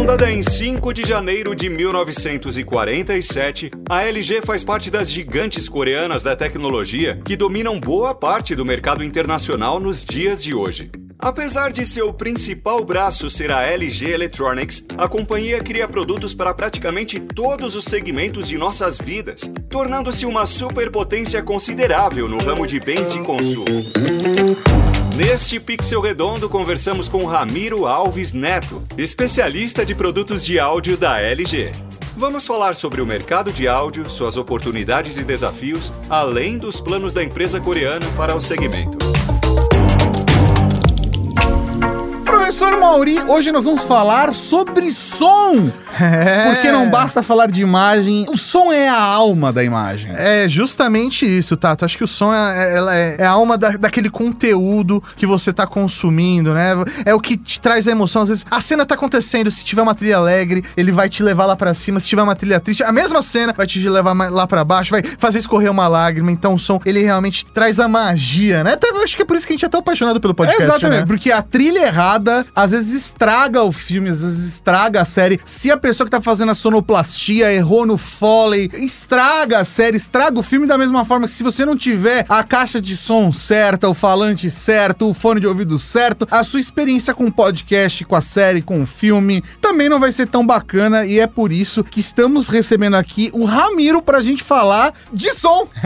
[0.00, 6.34] Fundada em 5 de janeiro de 1947, a LG faz parte das gigantes coreanas da
[6.34, 10.90] tecnologia que dominam boa parte do mercado internacional nos dias de hoje.
[11.18, 17.20] Apesar de seu principal braço ser a LG Electronics, a companhia cria produtos para praticamente
[17.20, 23.20] todos os segmentos de nossas vidas, tornando-se uma superpotência considerável no ramo de bens de
[23.20, 23.66] consumo.
[25.20, 31.72] Neste Pixel Redondo, conversamos com Ramiro Alves Neto, especialista de produtos de áudio da LG.
[32.16, 37.22] Vamos falar sobre o mercado de áudio, suas oportunidades e desafios, além dos planos da
[37.22, 38.96] empresa coreana para o segmento.
[42.50, 45.70] Professor Mauri, hoje nós vamos falar sobre som.
[46.00, 46.54] É.
[46.54, 50.12] Porque não basta falar de imagem, o som é a alma da imagem.
[50.16, 51.84] É justamente isso, Tato.
[51.84, 55.66] Acho que o som é, é, é a alma da, daquele conteúdo que você tá
[55.66, 56.70] consumindo, né?
[57.04, 58.22] É o que te traz a emoção.
[58.22, 61.44] Às vezes a cena tá acontecendo, se tiver uma trilha alegre, ele vai te levar
[61.44, 62.00] lá para cima.
[62.00, 65.02] Se tiver uma trilha triste, a mesma cena vai te levar lá para baixo, vai
[65.02, 66.32] fazer escorrer uma lágrima.
[66.32, 68.72] Então o som, ele realmente traz a magia, né?
[68.72, 70.62] Até, eu acho que é por isso que a gente é tão apaixonado pelo podcast.
[70.62, 71.06] É exatamente, né?
[71.06, 75.40] porque a trilha errada às vezes estraga o filme, às vezes estraga a série.
[75.44, 80.38] Se a pessoa que tá fazendo a sonoplastia errou no foley, estraga a série, estraga
[80.38, 83.88] o filme da mesma forma que se você não tiver a caixa de som certa,
[83.88, 88.16] o falante certo, o fone de ouvido certo, a sua experiência com o podcast, com
[88.16, 91.82] a série, com o filme, também não vai ser tão bacana e é por isso
[91.84, 95.68] que estamos recebendo aqui o Ramiro pra gente falar de som.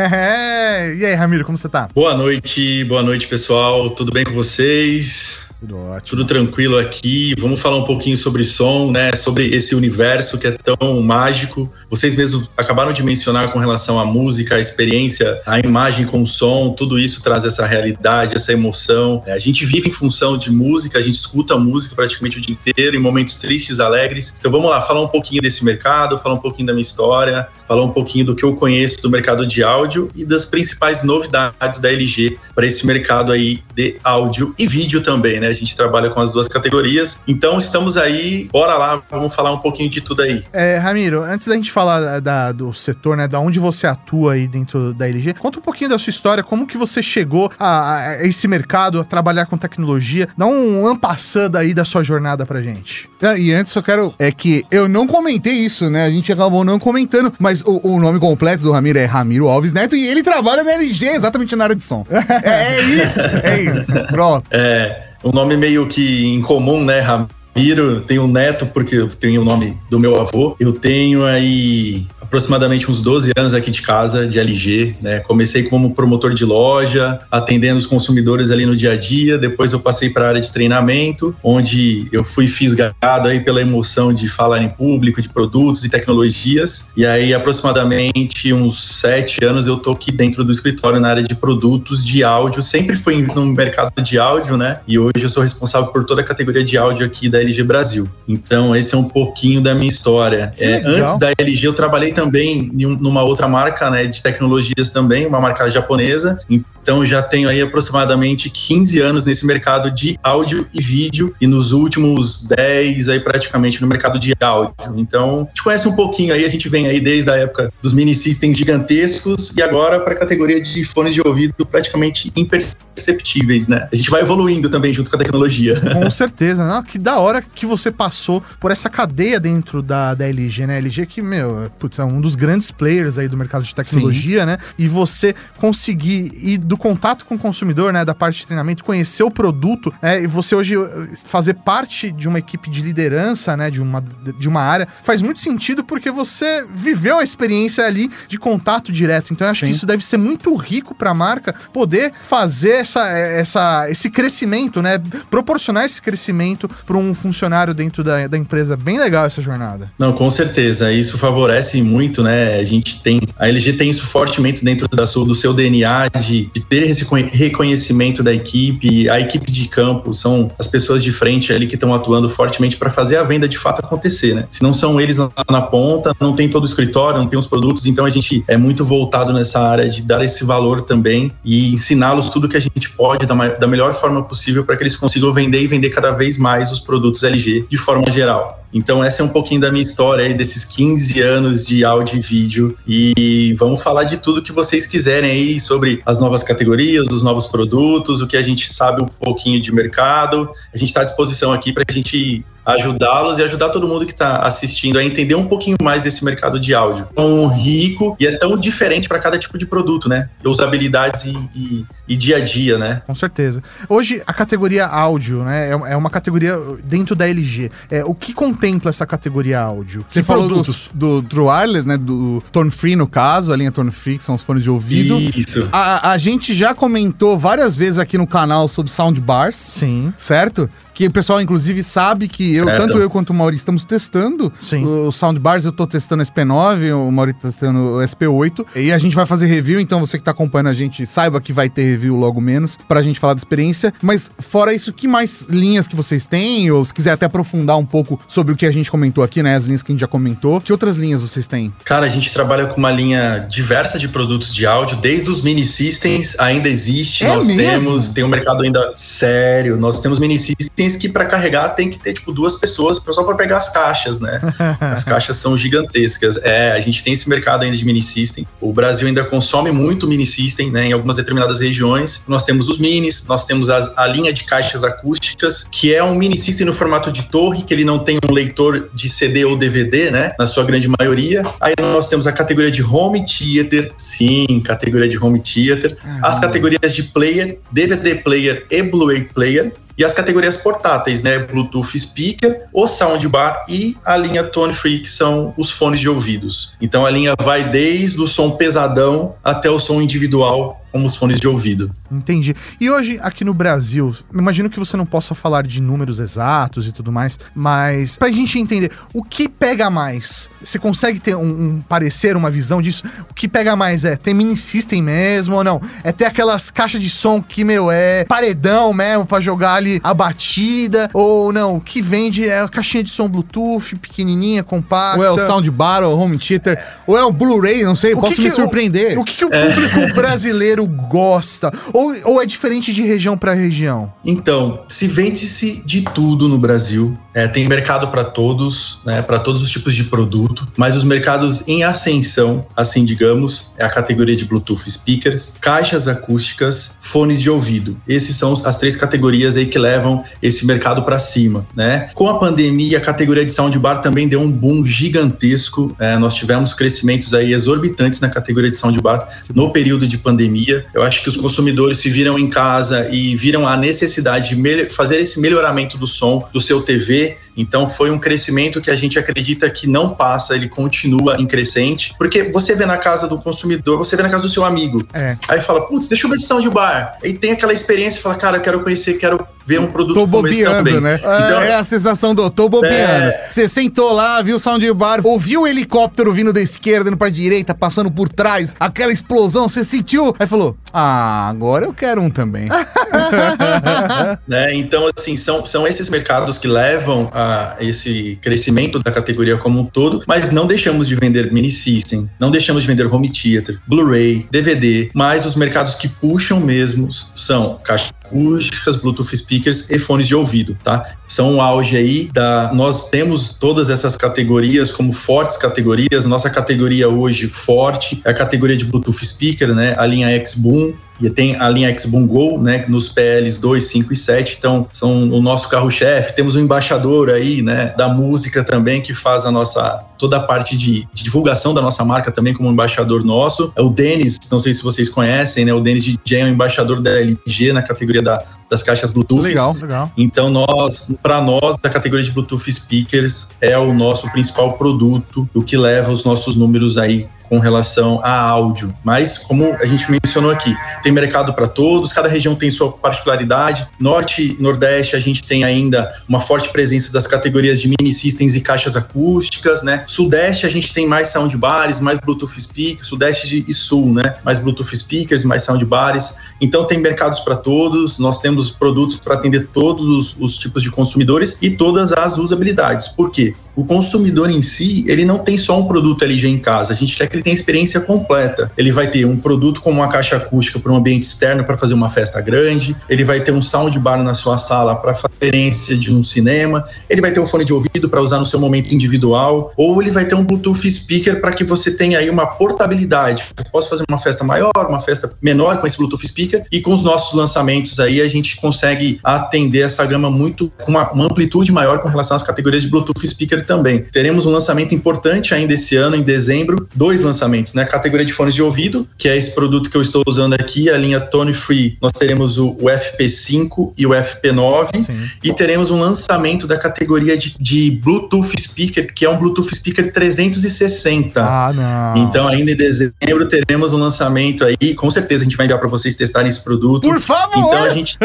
[0.99, 1.89] e aí, Ramiro, como você tá?
[1.95, 3.91] Boa noite, boa noite, pessoal.
[3.91, 5.54] Tudo bem com vocês?
[5.65, 6.11] Tudo ótimo.
[6.11, 7.35] Tudo tranquilo aqui.
[7.39, 9.17] Vamos falar um pouquinho sobre som, né?
[9.17, 11.73] Sobre esse universo que é tão mágico.
[11.89, 16.27] Vocês mesmos acabaram de mencionar com relação à música, a experiência, a imagem com o
[16.27, 19.23] som, tudo isso traz essa realidade, essa emoção.
[19.27, 22.95] A gente vive em função de música, a gente escuta música praticamente o dia inteiro,
[22.95, 24.35] em momentos tristes, alegres.
[24.39, 27.85] Então vamos lá, falar um pouquinho desse mercado, falar um pouquinho da minha história, falar
[27.85, 31.91] um pouquinho do que eu conheço do mercado de áudio e das principais novidades da
[31.91, 35.49] LG para esse mercado aí de áudio e vídeo também, né?
[35.49, 37.21] A gente trabalha com as duas categorias.
[37.27, 40.45] Então estamos aí, bora lá, vamos falar um pouquinho de tudo aí.
[40.53, 44.47] É, Ramiro, antes da gente falar da, do setor, né, da onde você atua aí
[44.47, 48.27] dentro da LG, conta um pouquinho da sua história, como que você chegou a, a
[48.27, 50.29] esse mercado, a trabalhar com tecnologia.
[50.37, 53.09] Dá um ampassando aí da sua jornada pra gente.
[53.23, 56.05] Ah, e antes eu quero, é que eu não comentei isso, né?
[56.05, 59.73] A gente acabou não comentando, mas o, o nome completo do Ramiro é Ramiro Alves
[59.73, 62.07] Neto e ele trabalha na LG exatamente na área de som.
[62.11, 63.93] é, é isso, é isso.
[64.09, 64.47] Pronto.
[64.51, 67.01] É um nome meio que incomum, né?
[67.01, 70.55] Ramiro, tenho um neto porque eu tenho o nome do meu avô.
[70.61, 75.21] Eu tenho aí aproximadamente uns 12 anos aqui de casa, de LG, né?
[75.21, 79.81] Comecei como promotor de loja, atendendo os consumidores ali no dia a dia, depois eu
[79.81, 84.63] passei para a área de treinamento, onde eu fui fisgado aí pela emoção de falar
[84.63, 90.11] em público, de produtos e tecnologias, e aí aproximadamente uns sete anos eu tô aqui
[90.11, 94.57] dentro do escritório na área de produtos de áudio, sempre fui no mercado de áudio,
[94.57, 94.81] né?
[94.87, 98.09] E hoje eu sou responsável por toda a categoria de áudio aqui da LG Brasil.
[98.27, 100.55] Então esse é um pouquinho da minha história.
[100.59, 105.41] É, antes da LG eu trabalhei também numa outra marca né, de tecnologias também, uma
[105.41, 106.41] marca japonesa.
[106.85, 111.73] Então já tenho aí aproximadamente 15 anos nesse mercado de áudio e vídeo e nos
[111.73, 114.75] últimos 10 aí praticamente no mercado de áudio.
[114.99, 117.95] Então, a gente conhece um pouquinho aí, a gente vem aí desde a época dos
[117.95, 123.89] mini systems gigantescos e agora para a categoria de fones de ouvido praticamente imperceptíveis, né?
[123.91, 125.81] A gente vai evoluindo também junto com a tecnologia.
[125.81, 126.83] Com certeza, não?
[126.83, 130.77] Que da hora que você passou por essa cadeia dentro da, da LG, né?
[130.77, 134.47] LG que, meu, putz, é um dos grandes players aí do mercado de tecnologia, Sim.
[134.47, 134.59] né?
[134.79, 138.83] E você conseguir ir do do contato com o consumidor, né, da parte de treinamento,
[138.83, 143.57] conhecer o produto, né, e você hoje eh, fazer parte de uma equipe de liderança,
[143.57, 144.03] né, de uma,
[144.37, 149.33] de uma área, faz muito sentido porque você viveu a experiência ali de contato direto.
[149.33, 149.67] Então eu acho Sim.
[149.67, 154.83] que isso deve ser muito rico para a marca poder fazer essa, essa, esse crescimento,
[154.83, 158.77] né, proporcionar esse crescimento para um funcionário dentro da, da empresa.
[158.77, 159.93] Bem legal essa jornada.
[159.97, 160.93] Não, com certeza.
[160.93, 162.57] Isso favorece muito, né?
[162.57, 166.47] A gente tem, a LG tem isso fortemente dentro da sua, do seu DNA de,
[166.47, 171.53] de ter esse reconhecimento da equipe, a equipe de campo são as pessoas de frente
[171.53, 174.47] ali que estão atuando fortemente para fazer a venda de fato acontecer, né?
[174.51, 177.47] Se não são eles lá na ponta, não tem todo o escritório, não tem os
[177.47, 181.73] produtos, então a gente é muito voltado nessa área de dar esse valor também e
[181.73, 185.33] ensiná-los tudo que a gente pode da, da melhor forma possível para que eles consigam
[185.33, 188.64] vender e vender cada vez mais os produtos LG de forma geral.
[188.75, 192.21] Então, essa é um pouquinho da minha história aí, desses 15 anos de áudio e
[192.21, 192.77] vídeo.
[192.85, 197.47] E vamos falar de tudo que vocês quiserem aí sobre as novas categorias, os novos
[197.47, 200.51] produtos, o que a gente sabe um pouquinho de mercado.
[200.75, 204.13] A gente está à disposição aqui para a gente ajudá-los e ajudar todo mundo que
[204.13, 207.07] está assistindo a entender um pouquinho mais desse mercado de áudio.
[207.15, 210.29] Tão rico e é tão diferente para cada tipo de produto, né?
[210.45, 213.03] Usabilidades e, e, e, dia a dia, né?
[213.07, 213.63] Com certeza.
[213.89, 215.69] Hoje, a categoria áudio, né?
[215.69, 217.71] É, é uma categoria dentro da LG.
[217.91, 220.05] É, o que contempla essa categoria áudio?
[220.07, 220.63] Você falou do,
[220.95, 221.97] do True Wireless, né?
[221.97, 225.19] Do Tone Free, no caso, a linha Tone Free, que são os fones de ouvido.
[225.19, 225.69] Isso.
[225.73, 229.57] A, a gente já comentou várias vezes aqui no canal sobre soundbars.
[229.57, 230.13] Sim.
[230.17, 230.69] Certo?
[230.95, 234.85] Que o pessoal, inclusive, sabe que eu, tanto eu quanto o Mauri estamos testando Sim.
[234.85, 235.65] os soundbars.
[235.65, 238.65] Eu tô testando o SP9, o Mauri tá testando o SP8.
[238.77, 241.53] E a gente vai fazer review, então você que tá acompanhando a gente, saiba que
[241.53, 243.93] vai ter review logo menos, pra gente falar da experiência.
[244.01, 246.71] Mas fora isso, que mais linhas que vocês têm?
[246.71, 249.57] Ou se quiser até aprofundar um pouco sobre o que a gente comentou aqui, né?
[249.57, 250.61] As linhas que a gente já comentou.
[250.61, 251.73] Que outras linhas vocês têm?
[251.85, 255.65] Cara, a gente trabalha com uma linha diversa de produtos de áudio, desde os mini
[255.65, 257.25] systems ainda existe.
[257.25, 257.63] É nós mesmo?
[257.63, 259.77] temos, tem um mercado ainda sério.
[259.77, 263.35] Nós temos mini systems que para carregar tem que ter tipo duas pessoas só para
[263.35, 264.41] pegar as caixas, né?
[264.81, 266.39] As caixas são gigantescas.
[266.43, 268.47] É, a gente tem esse mercado ainda de mini system.
[268.61, 270.87] O Brasil ainda consome muito mini system, né?
[270.87, 272.25] Em algumas determinadas regiões.
[272.29, 276.15] Nós temos os minis, nós temos a, a linha de caixas acústicas, que é um
[276.15, 279.57] mini system no formato de torre, que ele não tem um leitor de CD ou
[279.57, 280.33] DVD, né?
[280.39, 281.43] Na sua grande maioria.
[281.61, 285.97] Aí nós temos a categoria de home theater, sim, categoria de home theater.
[286.23, 291.39] As categorias de player, DVD player e Blu-ray player e as categorias portáteis, né?
[291.39, 296.73] Bluetooth speaker, o soundbar e a linha Tone Free, que são os fones de ouvidos.
[296.81, 301.41] Então a linha vai desde o som pesadão até o som individual como os fones
[301.41, 301.91] de ouvido.
[302.09, 302.55] Entendi.
[302.81, 306.93] E hoje, aqui no Brasil, imagino que você não possa falar de números exatos e
[306.93, 310.49] tudo mais, mas pra gente entender, o que pega mais?
[310.63, 313.03] Você consegue ter um, um parecer, uma visão disso?
[313.29, 315.81] O que pega mais é ter mini system mesmo ou não?
[316.05, 320.15] É ter aquelas caixas de som que, meu, é paredão mesmo pra jogar ali a
[320.15, 321.11] batida?
[321.13, 321.75] Ou não?
[321.75, 325.19] O que vende é a caixinha de som Bluetooth, pequenininha, compacta?
[325.19, 328.21] Ou é o soundbar, ou o home theater, ou é o Blu-ray, não sei, o
[328.21, 329.19] posso que me que, surpreender.
[329.19, 331.73] O, o que, que o público brasileiro gosta?
[331.93, 334.13] Ou, ou é diferente de região para região?
[334.25, 337.17] Então, se vende-se de tudo no Brasil.
[337.35, 341.67] É, tem mercado para todos, né, para todos os tipos de produto, mas os mercados
[341.67, 347.97] em ascensão, assim digamos, é a categoria de Bluetooth speakers, caixas acústicas, fones de ouvido.
[348.07, 352.09] Esses são as três categorias aí que levam esse mercado para cima, né?
[352.15, 355.95] Com a pandemia, a categoria de soundbar também deu um boom gigantesco.
[355.99, 360.87] É, nós tivemos crescimentos aí exorbitantes na categoria de soundbar no período de pandemia.
[360.95, 365.19] Eu acho que os consumidores se viram em casa e viram a necessidade de fazer
[365.19, 369.19] esse melhoramento do som do seu TV ver então foi um crescimento que a gente
[369.19, 373.99] acredita que não passa, ele continua em crescente, porque você vê na casa do consumidor,
[373.99, 375.07] você vê na casa do seu amigo.
[375.13, 375.37] É.
[375.49, 377.19] Aí fala, putz, deixa eu ver de bar.
[377.23, 380.27] Aí tem aquela experiência e fala, cara, eu quero conhecer, quero ver um produto tô
[380.27, 381.15] bobeando, né?
[381.17, 383.31] Então, é, é a sensação do tô bobeando.
[383.31, 383.49] É...
[383.51, 387.75] Você sentou lá, viu o soundbar, ouviu o helicóptero vindo da esquerda, indo pra direita,
[387.75, 392.69] passando por trás, aquela explosão, você sentiu, aí falou, ah, agora eu quero um também.
[394.47, 394.75] né?
[394.75, 397.44] Então, assim, são, são esses mercados que levam a
[397.81, 402.51] esse crescimento da categoria como um todo, mas não deixamos de vender mini system, não
[402.51, 408.15] deixamos de vender home theater, Blu-ray, DVD, mas os mercados que puxam mesmo são caixa
[408.25, 411.15] acústicas, Bluetooth speakers e fones de ouvido, tá?
[411.29, 412.73] São o auge aí da.
[412.75, 416.25] Nós temos todas essas categorias como fortes categorias.
[416.25, 419.95] Nossa categoria hoje forte é a categoria de Bluetooth speaker, né?
[419.97, 424.17] A linha X-Boom, e tem a linha X-Boom Go, né, nos PLs 2, 5 e
[424.17, 426.35] 7, então são o nosso carro-chefe.
[426.35, 430.77] Temos um embaixador aí, né, da música também, que faz a nossa, toda a parte
[430.77, 433.73] de, de, divulgação da nossa marca também como embaixador nosso.
[433.77, 437.01] É o Denis, não sei se vocês conhecem, né, o Denis DJ é o embaixador
[437.01, 439.43] da LG na categoria da, das caixas Bluetooth.
[439.43, 440.13] Legal, legal.
[440.17, 445.63] Então nós, para nós, a categoria de Bluetooth speakers é o nosso principal produto, o
[445.63, 448.95] que leva os nossos números aí com relação a áudio.
[449.05, 453.87] Mas, como a gente mencionou aqui, tem mercado para todos, cada região tem sua particularidade.
[453.99, 458.55] Norte e Nordeste, a gente tem ainda uma forte presença das categorias de mini systems
[458.55, 460.05] e caixas acústicas, né?
[460.07, 463.07] Sudeste, a gente tem mais soundbars, mais Bluetooth speakers.
[463.07, 464.37] Sudeste e Sul, né?
[464.45, 466.37] Mais Bluetooth speakers, mais soundbars.
[466.61, 468.19] Então, tem mercados para todos.
[468.19, 473.09] Nós temos produtos para atender todos os, os tipos de consumidores e todas as usabilidades.
[473.09, 473.55] Por quê?
[473.77, 477.17] O consumidor em si, ele não tem só um produto LG em casa, a gente
[477.17, 478.71] quer que ele tenha experiência completa.
[478.77, 481.95] Ele vai ter um produto como uma caixa acústica para um ambiente externo para fazer
[481.95, 486.23] uma festa grande, ele vai ter um soundbar na sua sala para experiência de um
[486.23, 490.01] cinema, ele vai ter um fone de ouvido para usar no seu momento individual, ou
[490.01, 493.45] ele vai ter um Bluetooth speaker para que você tenha aí uma portabilidade.
[493.57, 496.65] Eu posso fazer uma festa maior, uma festa menor com esse Bluetooth speaker.
[496.71, 501.11] E com os nossos lançamentos aí a gente consegue atender essa gama muito com uma,
[501.11, 504.01] uma amplitude maior com relação às categorias de Bluetooth speaker também.
[504.01, 507.85] Teremos um lançamento importante ainda esse ano, em dezembro, dois lançamentos, né?
[507.85, 510.97] Categoria de fones de ouvido, que é esse produto que eu estou usando aqui, a
[510.97, 511.97] linha Tone Free.
[512.01, 515.31] Nós teremos o, o FP5 e o FP9 Sim.
[515.43, 520.13] e teremos um lançamento da categoria de, de Bluetooth speaker, que é um Bluetooth speaker
[520.13, 521.43] 360.
[521.43, 522.23] Ah, não.
[522.23, 525.89] Então, ainda em dezembro teremos um lançamento aí, com certeza a gente vai enviar para
[525.89, 527.03] vocês testarem esse produto.
[527.03, 527.59] Por favor!
[527.59, 528.19] Então a gente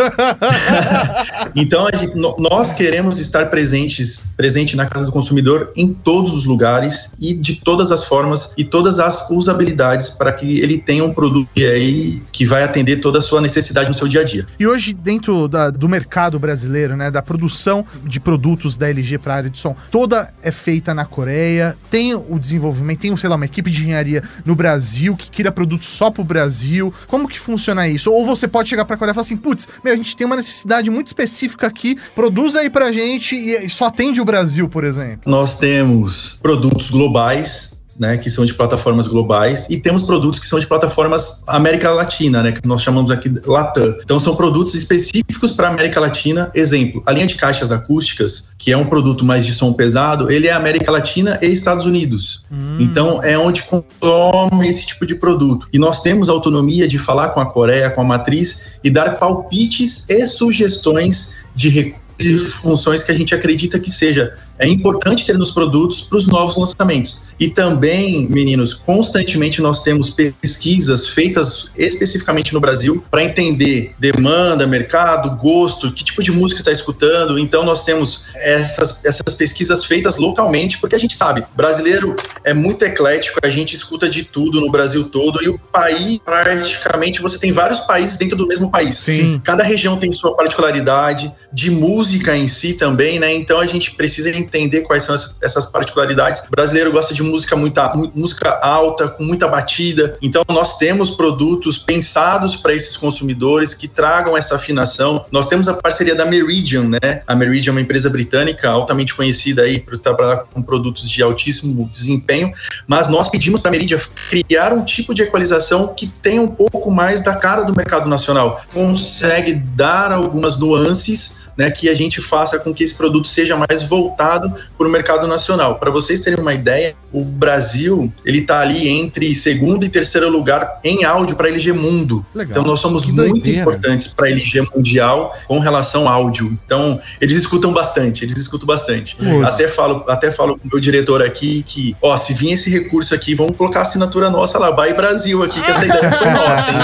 [1.55, 5.28] Então a gente, nós queremos estar presentes, presente na casa do consumidor
[5.75, 10.59] em todos os lugares e de todas as formas e todas as usabilidades para que
[10.59, 14.21] ele tenha um produto aí que vai atender toda a sua necessidade no seu dia
[14.21, 14.45] a dia.
[14.59, 19.33] E hoje dentro da, do mercado brasileiro, né, da produção de produtos da LG para
[19.33, 23.35] a área de som, toda é feita na Coreia, tem o desenvolvimento, tem, sei lá,
[23.35, 26.93] uma equipe de engenharia no Brasil que cria produtos só para o Brasil.
[27.07, 28.11] Como que funciona isso?
[28.11, 30.25] Ou você pode chegar para a Coreia e falar assim, putz, meu, a gente tem
[30.25, 34.83] uma necessidade muito específica aqui, produz aí pra gente e só atende o Brasil, por
[34.83, 35.18] exemplo.
[35.25, 40.57] Nós temos produtos globais né, que são de plataformas globais, e temos produtos que são
[40.57, 43.93] de plataformas América Latina, né, que nós chamamos aqui Latam.
[44.01, 46.49] Então são produtos específicos para América Latina.
[46.55, 50.47] Exemplo, a linha de caixas acústicas, que é um produto mais de som pesado, ele
[50.47, 52.45] é América Latina e Estados Unidos.
[52.49, 52.77] Hum.
[52.79, 55.67] Então é onde consome esse tipo de produto.
[55.73, 60.09] E nós temos autonomia de falar com a Coreia, com a matriz e dar palpites
[60.09, 65.37] e sugestões de recursos de funções que a gente acredita que seja é importante ter
[65.37, 67.21] nos produtos para os novos lançamentos.
[67.39, 75.37] E também, meninos, constantemente nós temos pesquisas feitas especificamente no Brasil para entender demanda, mercado,
[75.37, 77.39] gosto, que tipo de música está escutando.
[77.39, 82.83] Então nós temos essas, essas pesquisas feitas localmente, porque a gente sabe, brasileiro é muito
[82.83, 87.51] eclético, a gente escuta de tudo no Brasil todo e o país, praticamente, você tem
[87.51, 88.95] vários países dentro do mesmo país.
[88.95, 89.41] Sim.
[89.43, 93.33] Cada região tem sua particularidade, de música em si também, né?
[93.33, 96.41] Então a gente precisa entender quais são essas particularidades.
[96.41, 100.17] O brasileiro gosta de música muita música alta, com muita batida.
[100.21, 105.25] Então nós temos produtos pensados para esses consumidores que tragam essa afinação.
[105.31, 107.21] Nós temos a parceria da Meridian, né?
[107.27, 111.89] A Meridian é uma empresa britânica altamente conhecida aí por trabalhar com produtos de altíssimo
[111.91, 112.51] desempenho,
[112.87, 116.91] mas nós pedimos para a Meridian criar um tipo de equalização que tenha um pouco
[116.91, 118.61] mais da cara do mercado nacional.
[118.73, 123.83] Consegue dar algumas nuances né, que a gente faça com que esse produto seja mais
[123.83, 125.75] voltado para o mercado nacional.
[125.75, 130.79] Para vocês terem uma ideia, o Brasil ele está ali entre segundo e terceiro lugar
[130.85, 132.25] em áudio para LG Mundo.
[132.33, 132.51] Legal.
[132.51, 133.61] Então nós somos que muito doideira.
[133.61, 136.57] importantes para LG Mundial com relação ao áudio.
[136.65, 139.17] Então eles escutam bastante, eles escutam bastante.
[139.43, 143.13] Até falo, até falo com o meu diretor aqui que, ó, se vir esse recurso
[143.13, 146.71] aqui, vamos colocar a assinatura nossa lá, Vai Brasil aqui, que essa ideia foi nossa,
[146.71, 146.77] hein?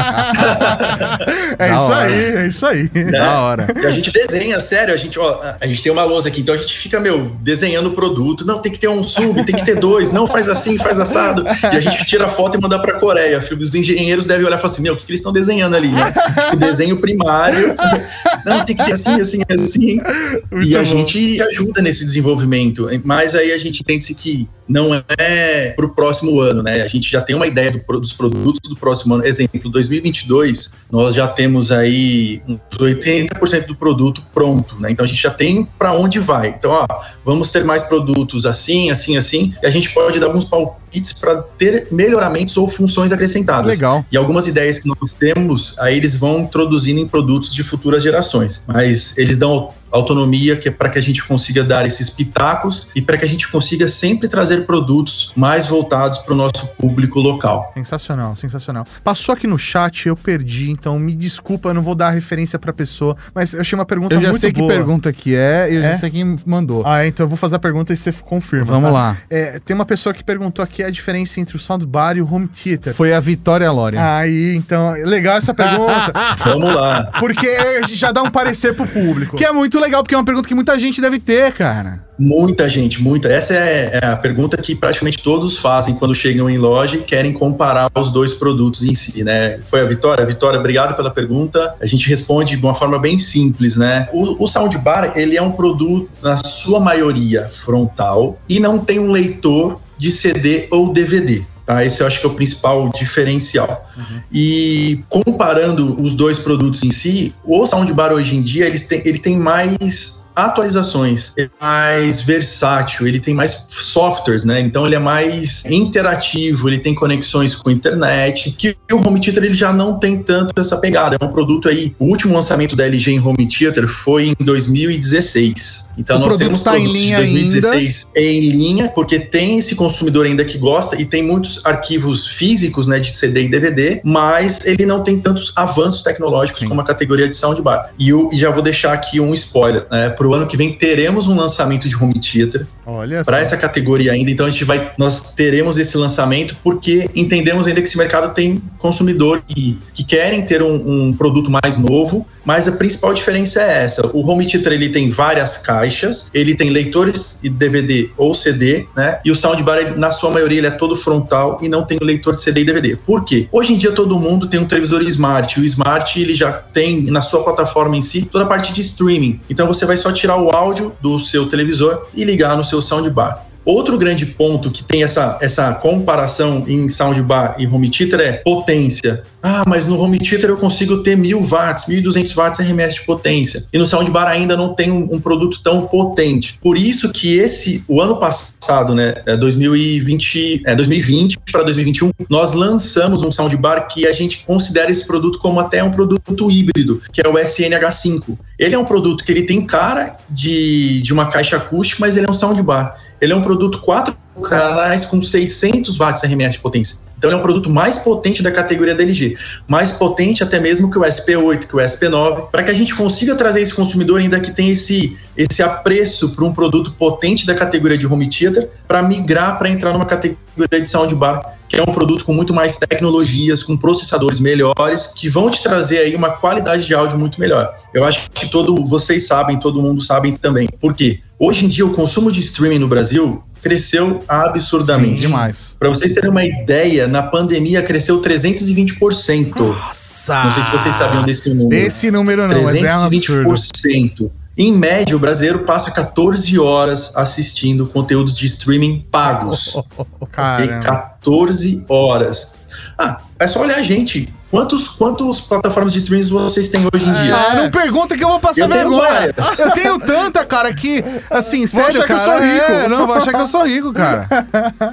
[1.60, 2.06] é da isso hora.
[2.06, 2.92] aí, é isso aí.
[2.94, 3.68] É, da hora.
[3.82, 6.54] E a gente desenha sério, a gente, ó, a gente tem uma lousa aqui, então
[6.54, 8.46] a gente fica, meu, desenhando o produto.
[8.46, 11.46] Não, tem que ter um sub, tem que ter dois, não faz assim, faz assado.
[11.46, 13.42] E a gente tira a foto e manda pra Coreia.
[13.60, 15.90] Os engenheiros devem olhar e falar assim, meu, o que, que eles estão desenhando ali,
[15.90, 16.14] né?
[16.42, 17.76] tipo, desenho primário.
[18.46, 20.02] Não, tem que ter assim, assim, assim.
[20.52, 20.86] Muito e a bom.
[20.86, 22.88] gente ajuda nesse desenvolvimento.
[23.04, 26.82] Mas aí a gente entende que não é para o próximo ano, né?
[26.82, 29.26] A gente já tem uma ideia do, dos produtos do próximo ano.
[29.26, 34.45] Exemplo, 2022, nós já temos aí uns 80% do produto pronto,
[34.80, 34.92] né?
[34.92, 36.50] Então a gente já tem para onde vai.
[36.50, 36.86] Então, ó,
[37.24, 40.85] vamos ter mais produtos assim, assim, assim, e a gente pode dar alguns palpites
[41.20, 43.68] para ter melhoramentos ou funções acrescentadas.
[43.68, 44.06] Legal.
[44.12, 48.64] E algumas ideias que nós temos, aí eles vão introduzindo em produtos de futuras gerações.
[48.68, 53.02] Mas eles dão autonomia que é para que a gente consiga dar esses pitacos e
[53.02, 57.72] para que a gente consiga sempre trazer produtos mais voltados para o nosso público local.
[57.74, 58.86] Sensacional, sensacional.
[59.04, 62.72] Passou aqui no chat, eu perdi, então me desculpa, eu não vou dar referência para
[62.72, 64.30] a pessoa, mas eu achei uma pergunta muito boa.
[64.30, 64.70] Eu já sei boa.
[64.70, 65.94] que pergunta que é, eu é?
[65.94, 66.84] já sei quem mandou.
[66.86, 68.66] Ah, então eu vou fazer a pergunta e você confirma.
[68.66, 68.94] Vamos tá?
[68.94, 69.18] lá.
[69.30, 72.48] É, tem uma pessoa que perguntou aqui a diferença entre o soundbar e o home
[72.48, 72.94] theater.
[72.94, 74.18] Foi a Vitória Lória.
[74.18, 76.14] Aí, então, legal essa pergunta.
[76.46, 77.12] Vamos lá.
[77.20, 77.48] Porque
[77.90, 79.36] já dá um parecer pro público.
[79.36, 82.04] Que é muito legal legal, porque é uma pergunta que muita gente deve ter, cara.
[82.18, 83.28] Muita gente, muita.
[83.28, 87.34] Essa é, é a pergunta que praticamente todos fazem quando chegam em loja e querem
[87.34, 89.60] comparar os dois produtos em si, né?
[89.64, 90.26] Foi a Vitória?
[90.26, 91.76] Vitória, obrigado pela pergunta.
[91.82, 94.08] A gente responde de uma forma bem simples, né?
[94.14, 99.12] O, o soundbar, ele é um produto, na sua maioria, frontal e não tem um
[99.12, 101.44] leitor de CD ou DVD.
[101.66, 101.84] Tá?
[101.84, 103.90] Esse eu acho que é o principal diferencial.
[103.98, 104.22] Uhum.
[104.32, 109.18] E comparando os dois produtos em si, o soundbar hoje em dia ele tem, ele
[109.18, 114.60] tem mais atualizações, é mais versátil, ele tem mais softwares, né?
[114.60, 119.44] Então ele é mais interativo, ele tem conexões com a internet, que o home theater
[119.44, 121.18] ele já não tem tanto essa pegada.
[121.20, 125.90] É um produto aí, o último lançamento da LG em home theater foi em 2016.
[125.98, 128.30] Então o nós temos tá produtos em linha de 2016 ainda.
[128.30, 133.00] em linha, porque tem esse consumidor ainda que gosta e tem muitos arquivos físicos, né,
[133.00, 136.68] de CD e DVD, mas ele não tem tantos avanços tecnológicos Sim.
[136.68, 137.92] como a categoria de soundbar.
[137.98, 140.10] E eu e já vou deixar aqui um spoiler, né?
[140.26, 142.66] Pro ano que vem teremos um lançamento de home theater.
[143.24, 147.80] Para essa categoria ainda, então a gente vai nós teremos esse lançamento porque entendemos ainda
[147.80, 152.68] que esse mercado tem consumidor que, que querem ter um, um produto mais novo, mas
[152.68, 154.08] a principal diferença é essa.
[154.16, 159.20] O home theater ele tem várias caixas, ele tem leitores de DVD ou CD, né?
[159.26, 162.42] E o soundbar na sua maioria ele é todo frontal e não tem leitor de
[162.42, 162.96] CD e DVD.
[162.96, 163.48] Por quê?
[163.52, 165.60] Hoje em dia todo mundo tem um televisor smart.
[165.60, 169.40] O smart ele já tem na sua plataforma em si toda a parte de streaming.
[169.50, 173.46] Então você vai só tirar o áudio do seu televisor e ligar no seu soundbar.
[173.66, 179.24] Outro grande ponto que tem essa, essa comparação em soundbar e home theater é potência.
[179.42, 183.64] Ah, mas no home theater eu consigo ter 1000 watts, 1200 watts RMS de potência.
[183.72, 186.58] E no soundbar ainda não tem um, um, produto tão potente.
[186.60, 193.22] Por isso que esse, o ano passado, né, 2020, é 2020 para 2021, nós lançamos
[193.22, 197.30] um soundbar que a gente considera esse produto como até um produto híbrido, que é
[197.30, 198.36] o SNH5.
[198.58, 202.26] Ele é um produto que ele tem cara de, de uma caixa acústica, mas ele
[202.26, 203.00] é um soundbar.
[203.22, 206.98] Ele é um produto quatro canais com 600 watts RMS de potência.
[207.18, 211.00] Então é um produto mais potente da categoria da LG, mais potente até mesmo que
[211.00, 214.52] o SP8, que o SP9, para que a gente consiga trazer esse consumidor ainda que
[214.52, 219.58] tem esse esse apreço para um produto potente da categoria de home theater para migrar
[219.58, 223.76] para entrar numa categoria de soundbar, que é um produto com muito mais tecnologias, com
[223.76, 227.76] processadores melhores, que vão te trazer aí uma qualidade de áudio muito melhor.
[227.94, 230.70] Eu acho que todo vocês sabem, todo mundo sabe também.
[230.80, 231.20] Por quê?
[231.38, 235.16] Hoje em dia o consumo de streaming no Brasil cresceu absurdamente.
[235.16, 235.76] Sim, demais.
[235.78, 239.54] Para vocês terem uma ideia, na pandemia cresceu 320%.
[239.58, 240.44] Nossa!
[240.46, 241.70] Não sei se vocês sabiam desse número.
[241.70, 242.64] Desse número não, 320%.
[242.64, 249.76] mas é um Em média, o brasileiro passa 14 horas assistindo conteúdos de streaming pagos.
[249.76, 250.80] Oh, okay?
[250.82, 252.56] 14 horas.
[252.98, 254.34] Ah, é só olhar a gente.
[254.56, 257.36] Quantos, quantos plataformas de streaming vocês têm hoje em dia?
[257.36, 259.34] Ah, não pergunta que eu vou passar eu vergonha.
[259.60, 262.08] eu tenho tanta, cara, que, assim, sério, cara.
[262.08, 262.72] Que eu sou rico.
[262.72, 264.30] É, não, vou achar que eu sou rico, cara.